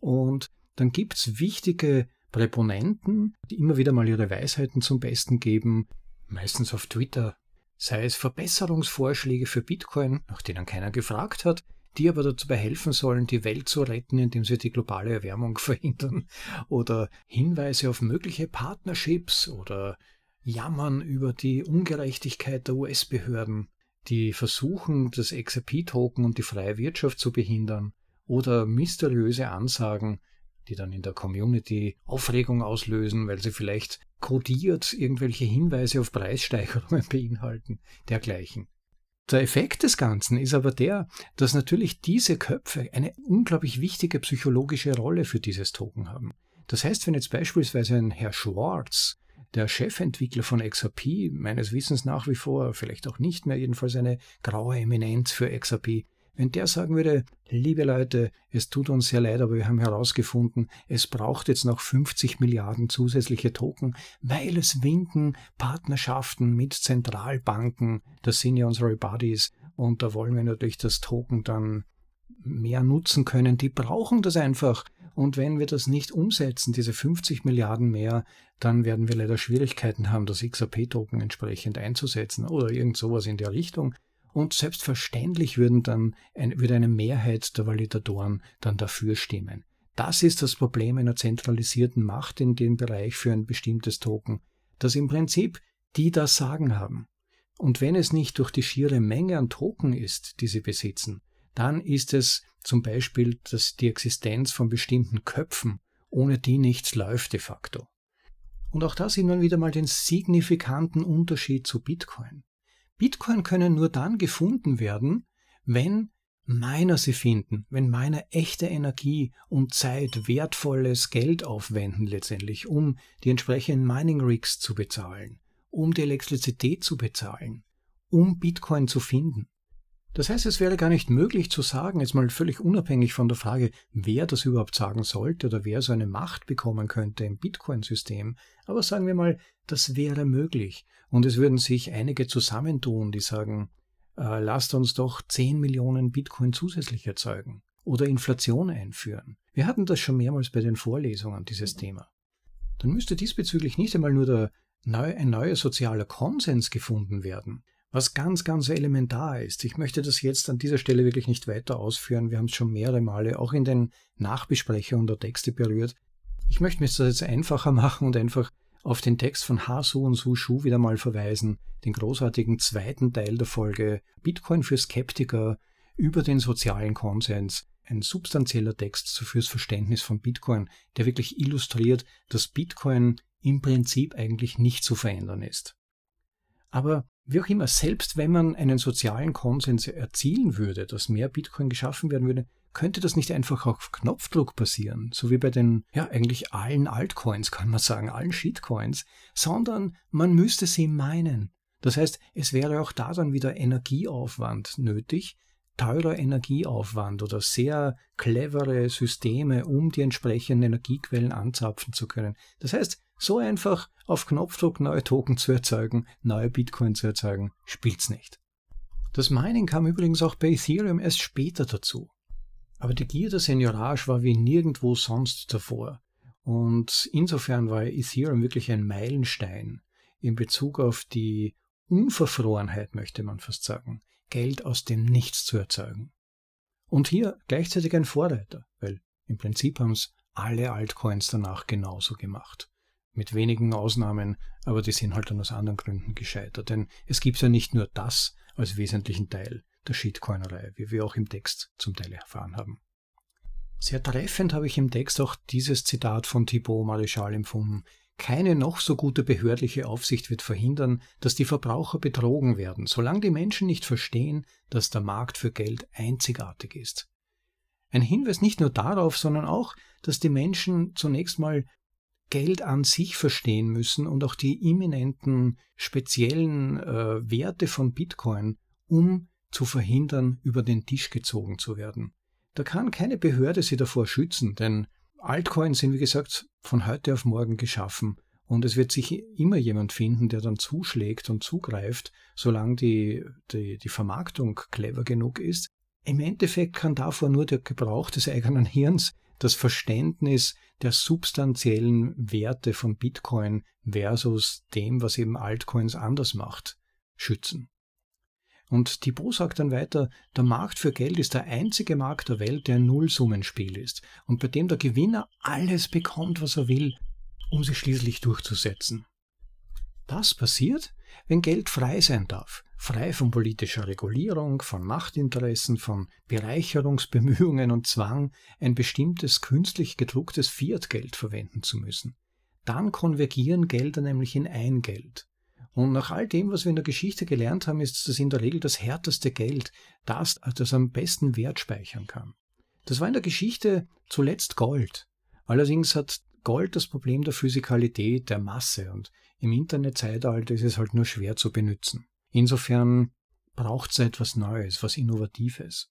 [0.00, 5.88] Und dann gibt's wichtige Präponenten, die immer wieder mal ihre Weisheiten zum Besten geben,
[6.28, 7.36] meistens auf Twitter,
[7.76, 11.62] sei es Verbesserungsvorschläge für Bitcoin, nach denen keiner gefragt hat,
[11.98, 16.28] die aber dazu helfen sollen, die Welt zu retten, indem sie die globale Erwärmung verhindern,
[16.68, 19.98] oder Hinweise auf mögliche Partnerships oder
[20.42, 23.68] Jammern über die Ungerechtigkeit der US-Behörden,
[24.08, 27.92] die versuchen, das XRP-Token und die freie Wirtschaft zu behindern,
[28.26, 30.20] oder mysteriöse Ansagen,
[30.68, 37.04] die dann in der Community Aufregung auslösen, weil sie vielleicht kodiert irgendwelche Hinweise auf Preissteigerungen
[37.10, 38.68] beinhalten, dergleichen.
[39.30, 44.94] Der Effekt des Ganzen ist aber der, dass natürlich diese Köpfe eine unglaublich wichtige psychologische
[44.94, 46.32] Rolle für dieses Token haben.
[46.68, 49.18] Das heißt, wenn jetzt beispielsweise ein Herr Schwartz,
[49.54, 54.18] der Chefentwickler von XRP, meines Wissens nach wie vor, vielleicht auch nicht mehr, jedenfalls eine
[54.42, 56.04] graue Eminenz für XRP,
[56.36, 60.68] wenn der sagen würde, liebe Leute, es tut uns sehr leid, aber wir haben herausgefunden,
[60.88, 68.40] es braucht jetzt noch 50 Milliarden zusätzliche Token, weil es winken Partnerschaften mit Zentralbanken, das
[68.40, 71.84] sind ja unsere Buddies, und da wollen wir natürlich das Token dann
[72.42, 73.58] mehr nutzen können.
[73.58, 74.84] Die brauchen das einfach.
[75.14, 78.24] Und wenn wir das nicht umsetzen, diese 50 Milliarden mehr,
[78.58, 83.52] dann werden wir leider Schwierigkeiten haben, das XRP-Token entsprechend einzusetzen oder irgend sowas in der
[83.52, 83.94] Richtung.
[84.36, 89.64] Und selbstverständlich würden dann würde eine Mehrheit der Validatoren dann dafür stimmen.
[89.94, 94.42] Das ist das Problem einer zentralisierten Macht in dem Bereich für ein bestimmtes Token,
[94.78, 95.62] dass im Prinzip
[95.96, 97.06] die das Sagen haben.
[97.56, 101.22] Und wenn es nicht durch die schiere Menge an Token ist, die sie besitzen,
[101.54, 107.32] dann ist es zum Beispiel dass die Existenz von bestimmten Köpfen, ohne die nichts läuft
[107.32, 107.88] de facto.
[108.70, 112.42] Und auch da sieht man wieder mal den signifikanten Unterschied zu Bitcoin.
[112.98, 115.26] Bitcoin können nur dann gefunden werden,
[115.64, 116.10] wenn
[116.44, 123.30] Miner sie finden, wenn Miner echte Energie und Zeit, wertvolles Geld aufwenden letztendlich, um die
[123.30, 127.64] entsprechenden Mining Rigs zu bezahlen, um die Elektrizität zu bezahlen,
[128.10, 129.48] um Bitcoin zu finden.
[130.16, 133.36] Das heißt, es wäre gar nicht möglich zu sagen, jetzt mal völlig unabhängig von der
[133.36, 138.38] Frage, wer das überhaupt sagen sollte oder wer so eine Macht bekommen könnte im Bitcoin-System,
[138.64, 140.86] aber sagen wir mal, das wäre möglich.
[141.10, 143.68] Und es würden sich einige zusammentun, die sagen,
[144.16, 149.36] äh, lasst uns doch 10 Millionen Bitcoin zusätzlich erzeugen oder Inflation einführen.
[149.52, 152.08] Wir hatten das schon mehrmals bei den Vorlesungen, dieses Thema.
[152.78, 154.50] Dann müsste diesbezüglich nicht einmal nur der,
[154.90, 157.64] ein neuer sozialer Konsens gefunden werden,
[157.96, 159.64] was ganz, ganz elementar ist.
[159.64, 162.30] Ich möchte das jetzt an dieser Stelle wirklich nicht weiter ausführen.
[162.30, 165.94] Wir haben es schon mehrere Male auch in den Nachbesprechungen der Texte berührt.
[166.50, 170.14] Ich möchte mir das jetzt einfacher machen und einfach auf den Text von Hasu und
[170.14, 175.58] Su Shu wieder mal verweisen, den großartigen zweiten Teil der Folge Bitcoin für Skeptiker
[175.96, 177.66] über den sozialen Konsens.
[177.82, 184.58] Ein substanzieller Text fürs Verständnis von Bitcoin, der wirklich illustriert, dass Bitcoin im Prinzip eigentlich
[184.58, 185.76] nicht zu verändern ist.
[186.70, 191.68] Aber wie auch immer, selbst wenn man einen sozialen Konsens erzielen würde, dass mehr Bitcoin
[191.68, 196.08] geschaffen werden würde, könnte das nicht einfach auf Knopfdruck passieren, so wie bei den, ja,
[196.10, 201.52] eigentlich allen Altcoins, kann man sagen, allen Shitcoins, sondern man müsste sie meinen.
[201.80, 205.38] Das heißt, es wäre auch da dann wieder Energieaufwand nötig,
[205.76, 212.34] teurer Energieaufwand oder sehr clevere Systeme, um die entsprechenden Energiequellen anzapfen zu können.
[212.60, 218.10] Das heißt, so einfach auf Knopfdruck neue Token zu erzeugen, neue Bitcoin zu erzeugen, spielt's
[218.10, 218.40] nicht.
[219.12, 222.10] Das Mining kam übrigens auch bei Ethereum erst später dazu.
[222.78, 226.02] Aber die Gier der Seniorage war wie nirgendwo sonst davor.
[226.42, 229.80] Und insofern war Ethereum wirklich ein Meilenstein
[230.20, 231.56] in Bezug auf die
[231.88, 236.12] Unverfrorenheit, möchte man fast sagen, Geld aus dem Nichts zu erzeugen.
[236.88, 242.70] Und hier gleichzeitig ein Vorreiter, weil im Prinzip haben es alle Altcoins danach genauso gemacht.
[243.16, 246.68] Mit wenigen Ausnahmen, aber die sind halt dann aus anderen Gründen gescheitert.
[246.68, 251.16] Denn es gibt ja nicht nur das als wesentlichen Teil der Shitcoinerei, wie wir auch
[251.16, 252.80] im Text zum Teil erfahren haben.
[253.78, 257.84] Sehr treffend habe ich im Text auch dieses Zitat von Thibaut Maréchal empfunden.
[258.18, 263.30] Keine noch so gute behördliche Aufsicht wird verhindern, dass die Verbraucher betrogen werden, solange die
[263.30, 267.08] Menschen nicht verstehen, dass der Markt für Geld einzigartig ist.
[267.90, 271.64] Ein Hinweis nicht nur darauf, sondern auch, dass die Menschen zunächst mal
[272.30, 279.28] Geld an sich verstehen müssen und auch die imminenten speziellen äh, Werte von Bitcoin, um
[279.50, 282.12] zu verhindern, über den Tisch gezogen zu werden.
[282.54, 284.86] Da kann keine Behörde sie davor schützen, denn
[285.18, 288.16] Altcoins sind, wie gesagt, von heute auf morgen geschaffen
[288.46, 293.78] und es wird sich immer jemand finden, der dann zuschlägt und zugreift, solange die, die,
[293.78, 295.68] die Vermarktung clever genug ist.
[296.04, 302.72] Im Endeffekt kann davor nur der Gebrauch des eigenen Hirns das Verständnis der substanziellen Werte
[302.72, 306.78] von Bitcoin versus dem, was eben Altcoins anders macht,
[307.16, 307.68] schützen.
[308.68, 312.66] Und Thibaut sagt dann weiter, der Markt für Geld ist der einzige Markt der Welt,
[312.66, 316.96] der ein Nullsummenspiel ist und bei dem der Gewinner alles bekommt, was er will,
[317.50, 319.06] um sich schließlich durchzusetzen.
[320.08, 320.94] Das passiert,
[321.28, 328.32] wenn Geld frei sein darf, frei von politischer Regulierung, von Machtinteressen, von Bereicherungsbemühungen und Zwang,
[328.60, 332.16] ein bestimmtes künstlich gedrucktes Fiat-Geld verwenden zu müssen.
[332.64, 335.26] Dann konvergieren Gelder nämlich in ein Geld.
[335.72, 338.40] Und nach all dem, was wir in der Geschichte gelernt haben, ist das in der
[338.40, 339.72] Regel das härteste Geld,
[340.04, 342.34] das, das am besten Wert speichern kann.
[342.86, 345.06] Das war in der Geschichte zuletzt Gold.
[345.44, 350.94] Allerdings hat Gold das Problem der Physikalität, der Masse und im Internetzeitalter ist es halt
[350.94, 352.06] nur schwer zu benutzen.
[352.30, 353.12] Insofern
[353.54, 355.90] braucht es etwas Neues, was Innovatives.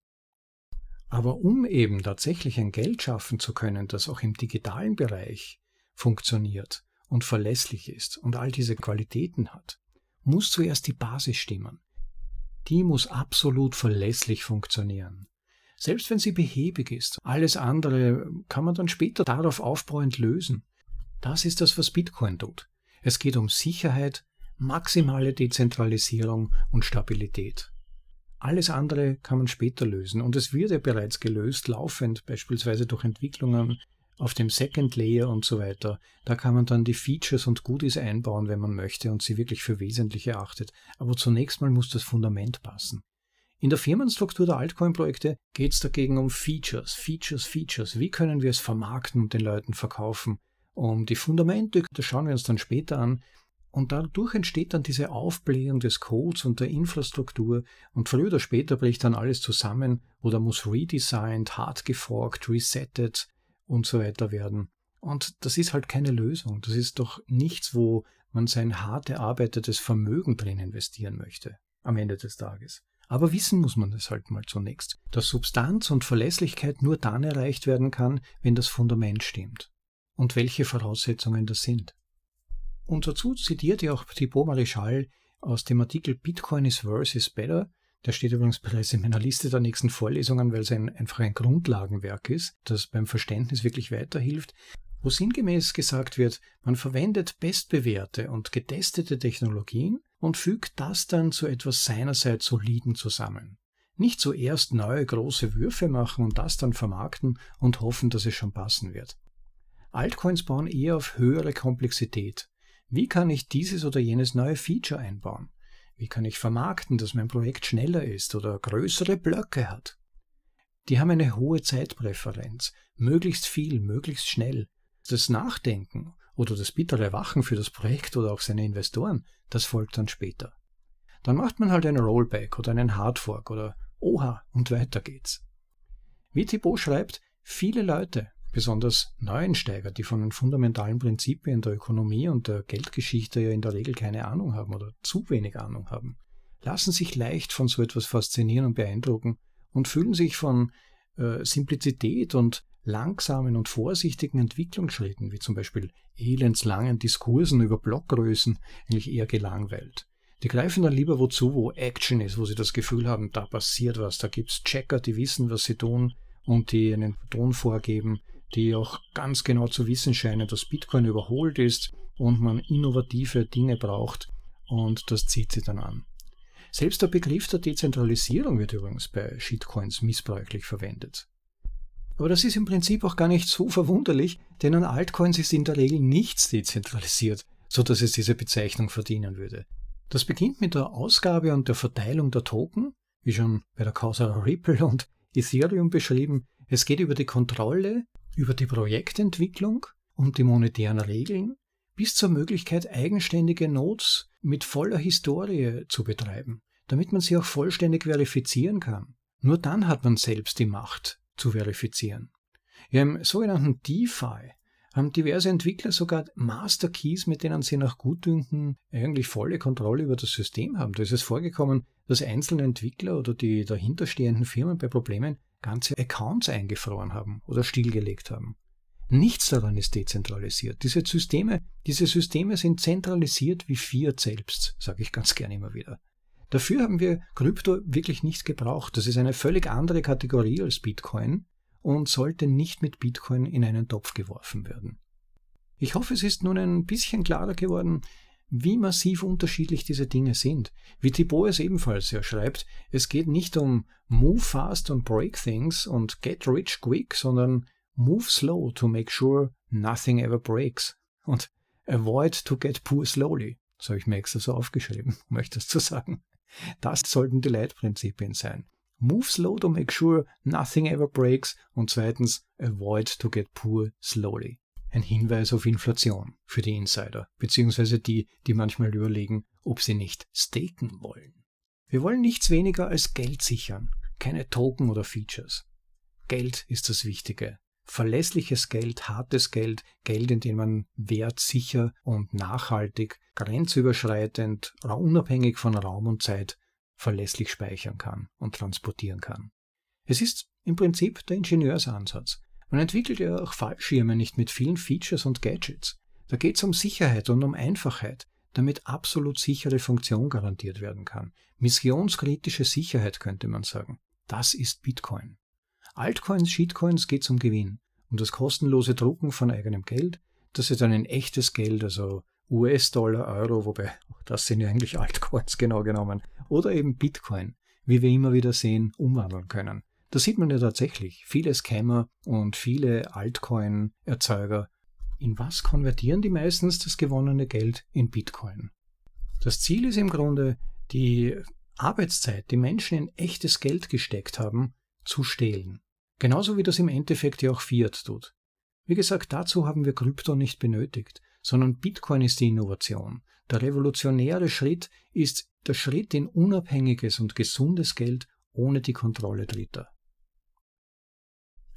[1.09, 5.59] Aber um eben tatsächlich ein Geld schaffen zu können, das auch im digitalen Bereich
[5.93, 9.79] funktioniert, und verlässlich ist und all diese Qualitäten hat,
[10.23, 11.79] muss zuerst die Basis stimmen.
[12.67, 15.27] Die muss absolut verlässlich funktionieren.
[15.77, 20.63] Selbst wenn sie behäbig ist, alles andere kann man dann später darauf aufbauend lösen.
[21.21, 22.69] Das ist das, was Bitcoin tut.
[23.05, 24.25] Es geht um Sicherheit,
[24.57, 27.71] maximale Dezentralisierung und Stabilität.
[28.39, 33.03] Alles andere kann man später lösen und es wird ja bereits gelöst, laufend, beispielsweise durch
[33.03, 33.79] Entwicklungen
[34.17, 37.95] auf dem Second Layer und so weiter, da kann man dann die Features und Goodies
[37.95, 40.71] einbauen, wenn man möchte und sie wirklich für wesentlich erachtet.
[40.97, 43.03] Aber zunächst mal muss das Fundament passen.
[43.59, 47.99] In der Firmenstruktur der Altcoin-Projekte geht es dagegen um Features, Features, Features.
[47.99, 50.39] Wie können wir es vermarkten und den Leuten verkaufen?
[50.75, 53.23] Um die Fundamente, das schauen wir uns dann später an.
[53.71, 57.63] Und dadurch entsteht dann diese Aufblähung des Codes und der Infrastruktur
[57.93, 63.27] und früher oder später bricht dann alles zusammen oder muss redesigned, hard geforkt, resettet,
[63.67, 64.69] und so weiter werden.
[64.99, 66.61] Und das ist halt keine Lösung.
[66.61, 72.17] Das ist doch nichts, wo man sein hart erarbeitetes Vermögen drin investieren möchte am Ende
[72.17, 72.83] des Tages.
[73.07, 77.67] Aber wissen muss man das halt mal zunächst, dass Substanz und Verlässlichkeit nur dann erreicht
[77.67, 79.71] werden kann, wenn das Fundament stimmt.
[80.15, 81.95] Und welche Voraussetzungen das sind.
[82.85, 85.07] Und dazu zitiert ja auch Thibaut Marichal
[85.41, 87.69] aus dem Artikel Bitcoin is worse is better
[88.05, 91.33] der steht übrigens bereits in meiner Liste der nächsten Vorlesungen, weil es ein, einfach ein
[91.33, 94.53] Grundlagenwerk ist, das beim Verständnis wirklich weiterhilft,
[95.01, 101.47] wo sinngemäß gesagt wird, man verwendet bestbewährte und getestete Technologien und fügt das dann zu
[101.47, 103.57] etwas seinerseits Soliden zusammen.
[103.97, 108.51] Nicht zuerst neue große Würfe machen und das dann vermarkten und hoffen, dass es schon
[108.51, 109.17] passen wird.
[109.95, 112.49] Altcoins bauen eher auf höhere Komplexität.
[112.89, 115.49] Wie kann ich dieses oder jenes neue Feature einbauen?
[115.95, 119.97] Wie kann ich vermarkten, dass mein Projekt schneller ist oder größere Blöcke hat?
[120.89, 124.67] Die haben eine hohe Zeitpräferenz, möglichst viel, möglichst schnell.
[125.07, 129.97] Das Nachdenken oder das bittere Wachen für das Projekt oder auch seine Investoren, das folgt
[129.97, 130.53] dann später.
[131.23, 135.43] Dann macht man halt einen Rollback oder einen Hardfork oder Oha und weiter geht's.
[136.33, 142.47] Wie Thibaut schreibt, viele Leute, besonders Neuensteiger, die von den fundamentalen Prinzipien der Ökonomie und
[142.47, 146.15] der Geldgeschichte ja in der Regel keine Ahnung haben oder zu wenig Ahnung haben,
[146.61, 149.37] lassen sich leicht von so etwas faszinieren und beeindrucken
[149.73, 150.71] und fühlen sich von
[151.17, 158.57] äh, Simplizität und langsamen und vorsichtigen Entwicklungsschritten, wie zum Beispiel elendslangen Diskursen über Blockgrößen,
[158.89, 160.07] eigentlich eher gelangweilt.
[160.43, 163.97] Die greifen dann lieber wozu, wo Action ist, wo sie das Gefühl haben, da passiert
[163.97, 166.13] was, da gibt's Checker, die wissen, was sie tun
[166.45, 168.21] und die einen Ton vorgeben,
[168.53, 173.77] die auch ganz genau zu wissen scheinen, dass Bitcoin überholt ist und man innovative Dinge
[173.77, 174.29] braucht
[174.67, 176.05] und das zieht sie dann an.
[176.71, 181.27] Selbst der Begriff der Dezentralisierung wird übrigens bei Shitcoins missbräuchlich verwendet.
[182.17, 185.65] Aber das ist im Prinzip auch gar nicht so verwunderlich, denn an Altcoins ist in
[185.65, 189.65] der Regel nichts dezentralisiert, so dass es diese Bezeichnung verdienen würde.
[190.09, 192.93] Das beginnt mit der Ausgabe und der Verteilung der Token,
[193.23, 196.47] wie schon bei der Causa Ripple und Ethereum beschrieben.
[196.67, 201.55] Es geht über die Kontrolle über die Projektentwicklung und die monetären Regeln
[201.95, 208.03] bis zur Möglichkeit, eigenständige Nodes mit voller Historie zu betreiben, damit man sie auch vollständig
[208.03, 209.15] verifizieren kann.
[209.41, 212.31] Nur dann hat man selbst die Macht zu verifizieren.
[212.89, 214.51] Im sogenannten DeFi
[214.93, 220.15] haben diverse Entwickler sogar Master Keys, mit denen sie nach Gutdünken eigentlich volle Kontrolle über
[220.15, 220.93] das System haben.
[220.93, 226.47] Da ist es vorgekommen, dass einzelne Entwickler oder die dahinterstehenden Firmen bei Problemen ganze Accounts
[226.47, 228.55] eingefroren haben oder stillgelegt haben.
[229.09, 230.83] Nichts daran ist dezentralisiert.
[230.83, 235.99] Diese Systeme, diese Systeme sind zentralisiert wie Fiat selbst, sage ich ganz gerne immer wieder.
[236.51, 238.95] Dafür haben wir Krypto wirklich nicht gebraucht.
[238.97, 241.45] Das ist eine völlig andere Kategorie als Bitcoin
[241.81, 244.99] und sollte nicht mit Bitcoin in einen Topf geworfen werden.
[245.77, 248.01] Ich hoffe, es ist nun ein bisschen klarer geworden,
[248.49, 250.71] wie massiv unterschiedlich diese Dinge sind.
[250.99, 255.87] Wie Thibaut es ebenfalls ja schreibt, es geht nicht um Move fast and break things
[255.87, 257.65] und get rich quick, sondern
[257.95, 261.49] move slow to make sure nothing ever breaks und
[261.87, 263.57] avoid to get poor slowly.
[263.79, 266.23] So habe ich mir extra so aufgeschrieben, um euch das zu sagen.
[266.81, 268.65] Das sollten die Leitprinzipien sein.
[268.99, 274.59] Move slow to make sure nothing ever breaks und zweitens avoid to get poor slowly
[274.89, 280.27] ein Hinweis auf Inflation für die Insider, beziehungsweise die, die manchmal überlegen, ob sie nicht
[280.33, 281.43] staken wollen.
[281.87, 285.65] Wir wollen nichts weniger als Geld sichern, keine Token oder Features.
[286.27, 287.59] Geld ist das Wichtige.
[287.83, 296.07] Verlässliches Geld, hartes Geld, Geld, in dem man wertsicher und nachhaltig, grenzüberschreitend, unabhängig von Raum
[296.07, 296.57] und Zeit
[296.95, 299.51] verlässlich speichern kann und transportieren kann.
[300.05, 302.41] Es ist im Prinzip der Ingenieursansatz.
[302.75, 305.97] Man entwickelt ja auch Fallschirme nicht mit vielen Features und Gadgets.
[306.27, 311.31] Da geht es um Sicherheit und um Einfachheit, damit absolut sichere Funktion garantiert werden kann.
[311.57, 314.01] Missionskritische Sicherheit könnte man sagen.
[314.27, 315.37] Das ist Bitcoin.
[315.93, 317.79] Altcoins, Shitcoins geht um Gewinn,
[318.11, 320.19] um das kostenlose Drucken von eigenem Geld.
[320.51, 323.93] Das ist dann ein echtes Geld, also US-Dollar, Euro, wobei
[324.25, 326.21] das sind ja eigentlich Altcoins genau genommen.
[326.49, 327.55] Oder eben Bitcoin,
[327.85, 329.83] wie wir immer wieder sehen, umwandeln können.
[330.11, 334.69] Da sieht man ja tatsächlich viele Scammer und viele Altcoin-Erzeuger.
[335.19, 337.85] In was konvertieren die meistens das gewonnene Geld?
[337.91, 338.71] In Bitcoin.
[339.41, 340.57] Das Ziel ist im Grunde,
[340.91, 341.35] die
[341.77, 345.81] Arbeitszeit, die Menschen in echtes Geld gesteckt haben, zu stehlen.
[346.19, 348.33] Genauso wie das im Endeffekt ja auch Fiat tut.
[348.85, 353.21] Wie gesagt, dazu haben wir Krypto nicht benötigt, sondern Bitcoin ist die Innovation.
[353.49, 359.89] Der revolutionäre Schritt ist der Schritt in unabhängiges und gesundes Geld ohne die Kontrolle Dritter.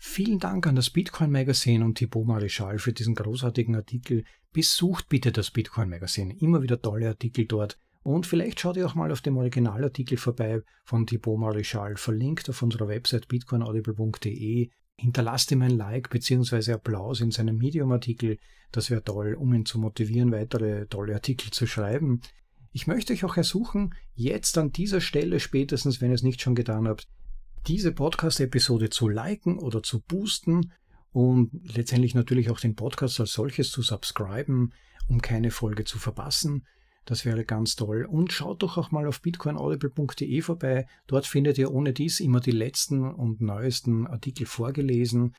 [0.01, 4.25] Vielen Dank an das Bitcoin Magazine und Thibaut Marischal für diesen großartigen Artikel.
[4.53, 6.37] Besucht bitte das Bitcoin Magazine.
[6.39, 7.79] Immer wieder tolle Artikel dort.
[8.05, 12.63] Und vielleicht schaut ihr auch mal auf dem Originalartikel vorbei von Thibaut Marischal, verlinkt auf
[12.63, 14.71] unserer Website bitcoinaudible.de.
[14.97, 16.73] Hinterlasst ihm ein Like bzw.
[16.73, 18.39] Applaus in seinem Medium-Artikel.
[18.71, 22.21] Das wäre toll, um ihn zu motivieren, weitere tolle Artikel zu schreiben.
[22.73, 26.55] Ich möchte euch auch ersuchen, jetzt an dieser Stelle, spätestens wenn ihr es nicht schon
[26.55, 27.09] getan habt,
[27.67, 30.73] diese Podcast-Episode zu liken oder zu boosten
[31.13, 34.73] und letztendlich natürlich auch den Podcast als solches zu subscriben,
[35.09, 36.67] um keine Folge zu verpassen.
[37.05, 38.05] Das wäre ganz toll.
[38.05, 40.87] Und schaut doch auch mal auf bitcoinaudible.de vorbei.
[41.07, 45.35] Dort findet ihr ohne dies immer die letzten und neuesten Artikel vorgelesen.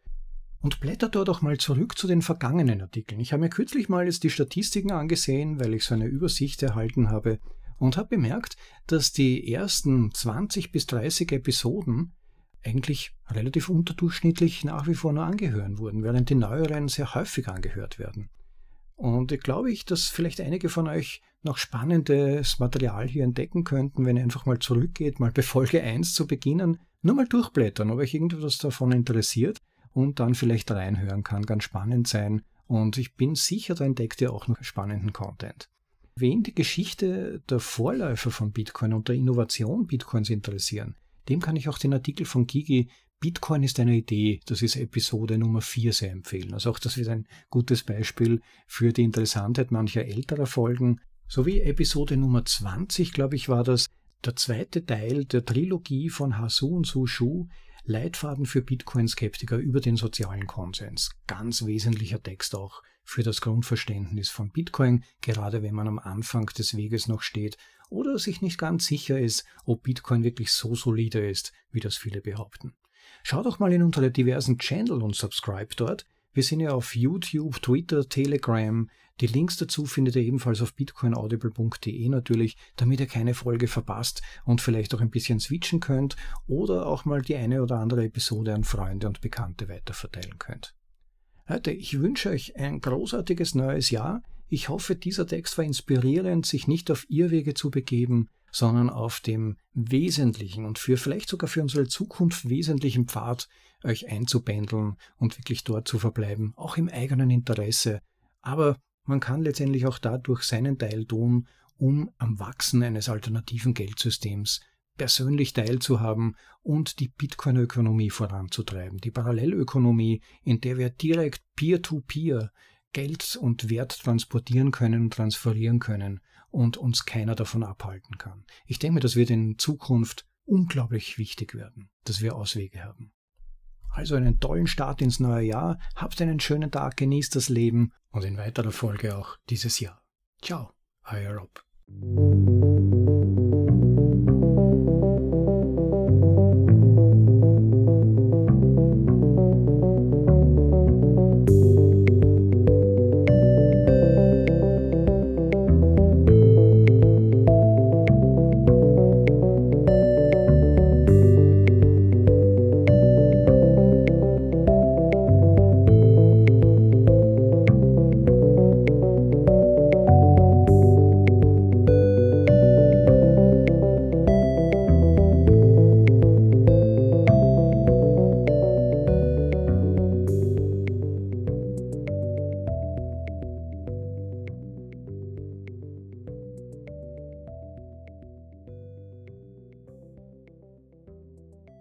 [0.61, 3.22] Und blättert dort auch mal zurück zu den vergangenen Artikeln.
[3.22, 7.11] Ich habe mir kürzlich mal jetzt die Statistiken angesehen, weil ich so eine Übersicht erhalten
[7.11, 7.39] habe
[7.80, 8.56] und habe bemerkt,
[8.88, 12.14] dass die ersten 20 bis 30 Episoden
[12.64, 18.00] eigentlich relativ unterdurchschnittlich nach wie vor nur angehören wurden, während die neueren sehr häufig angehört
[18.00, 18.30] werden.
[18.96, 24.06] Und ich glaube ich, dass vielleicht einige von euch noch spannendes Material hier entdecken könnten,
[24.06, 28.00] wenn ihr einfach mal zurückgeht, mal bei Folge 1 zu beginnen, nur mal durchblättern, ob
[28.00, 29.58] euch irgendwas davon interessiert
[29.94, 32.42] und dann vielleicht reinhören kann, ganz spannend sein.
[32.68, 35.70] Und ich bin sicher, da entdeckt ihr auch noch spannenden Content.
[36.20, 40.97] Wen die Geschichte der Vorläufer von Bitcoin und der Innovation Bitcoins interessieren,
[41.30, 42.89] dem kann ich auch den Artikel von Gigi
[43.22, 46.53] Bitcoin ist eine Idee, das ist Episode Nummer 4 sehr empfehlen.
[46.53, 51.01] Also auch das ist ein gutes Beispiel für die Interessantheit mancher älterer Folgen.
[51.28, 53.88] Sowie Episode Nummer 20, glaube ich, war das
[54.24, 57.47] der zweite Teil der Trilogie von Hasu und Su Shu,
[57.84, 61.11] Leitfaden für Bitcoin-Skeptiker über den sozialen Konsens.
[61.28, 66.78] Ganz wesentlicher Text auch für das Grundverständnis von Bitcoin, gerade wenn man am Anfang des
[66.78, 67.57] Weges noch steht
[67.89, 72.22] oder sich nicht ganz sicher ist, ob Bitcoin wirklich so solide ist, wie das viele
[72.22, 72.76] behaupten.
[73.24, 76.05] Schaut doch mal in unsere diversen Channel und subscribe dort.
[76.34, 78.88] Wir sind ja auf YouTube, Twitter, Telegram.
[79.22, 84.62] Die Links dazu findet ihr ebenfalls auf bitcoinaudible.de natürlich, damit ihr keine Folge verpasst und
[84.62, 88.64] vielleicht auch ein bisschen switchen könnt oder auch mal die eine oder andere Episode an
[88.64, 90.76] Freunde und Bekannte weiterverteilen könnt.
[91.50, 94.22] Leute, ich wünsche euch ein großartiges neues Jahr.
[94.50, 99.58] Ich hoffe, dieser Text war inspirierend, sich nicht auf Irrwege zu begeben, sondern auf dem
[99.74, 103.50] wesentlichen und für vielleicht sogar für unsere Zukunft wesentlichen Pfad
[103.84, 108.00] euch einzupendeln und wirklich dort zu verbleiben, auch im eigenen Interesse.
[108.43, 111.47] Aber man kann letztendlich auch dadurch seinen Teil tun,
[111.80, 114.60] um am Wachsen eines alternativen Geldsystems
[115.00, 122.50] persönlich teilzuhaben und die Bitcoin-Ökonomie voranzutreiben, die Parallelökonomie, in der wir direkt peer-to-peer -peer
[122.91, 126.20] Geld und Wert transportieren können und transferieren können
[126.50, 128.43] und uns keiner davon abhalten kann.
[128.66, 133.14] Ich denke das wird in Zukunft unglaublich wichtig werden, dass wir Auswege haben.
[133.91, 138.26] Also einen tollen Start ins neue Jahr, habt einen schönen Tag, genießt das Leben und
[138.26, 140.04] in weiterer Folge auch dieses Jahr.
[140.41, 140.72] Ciao,
[141.06, 141.64] euer Rob.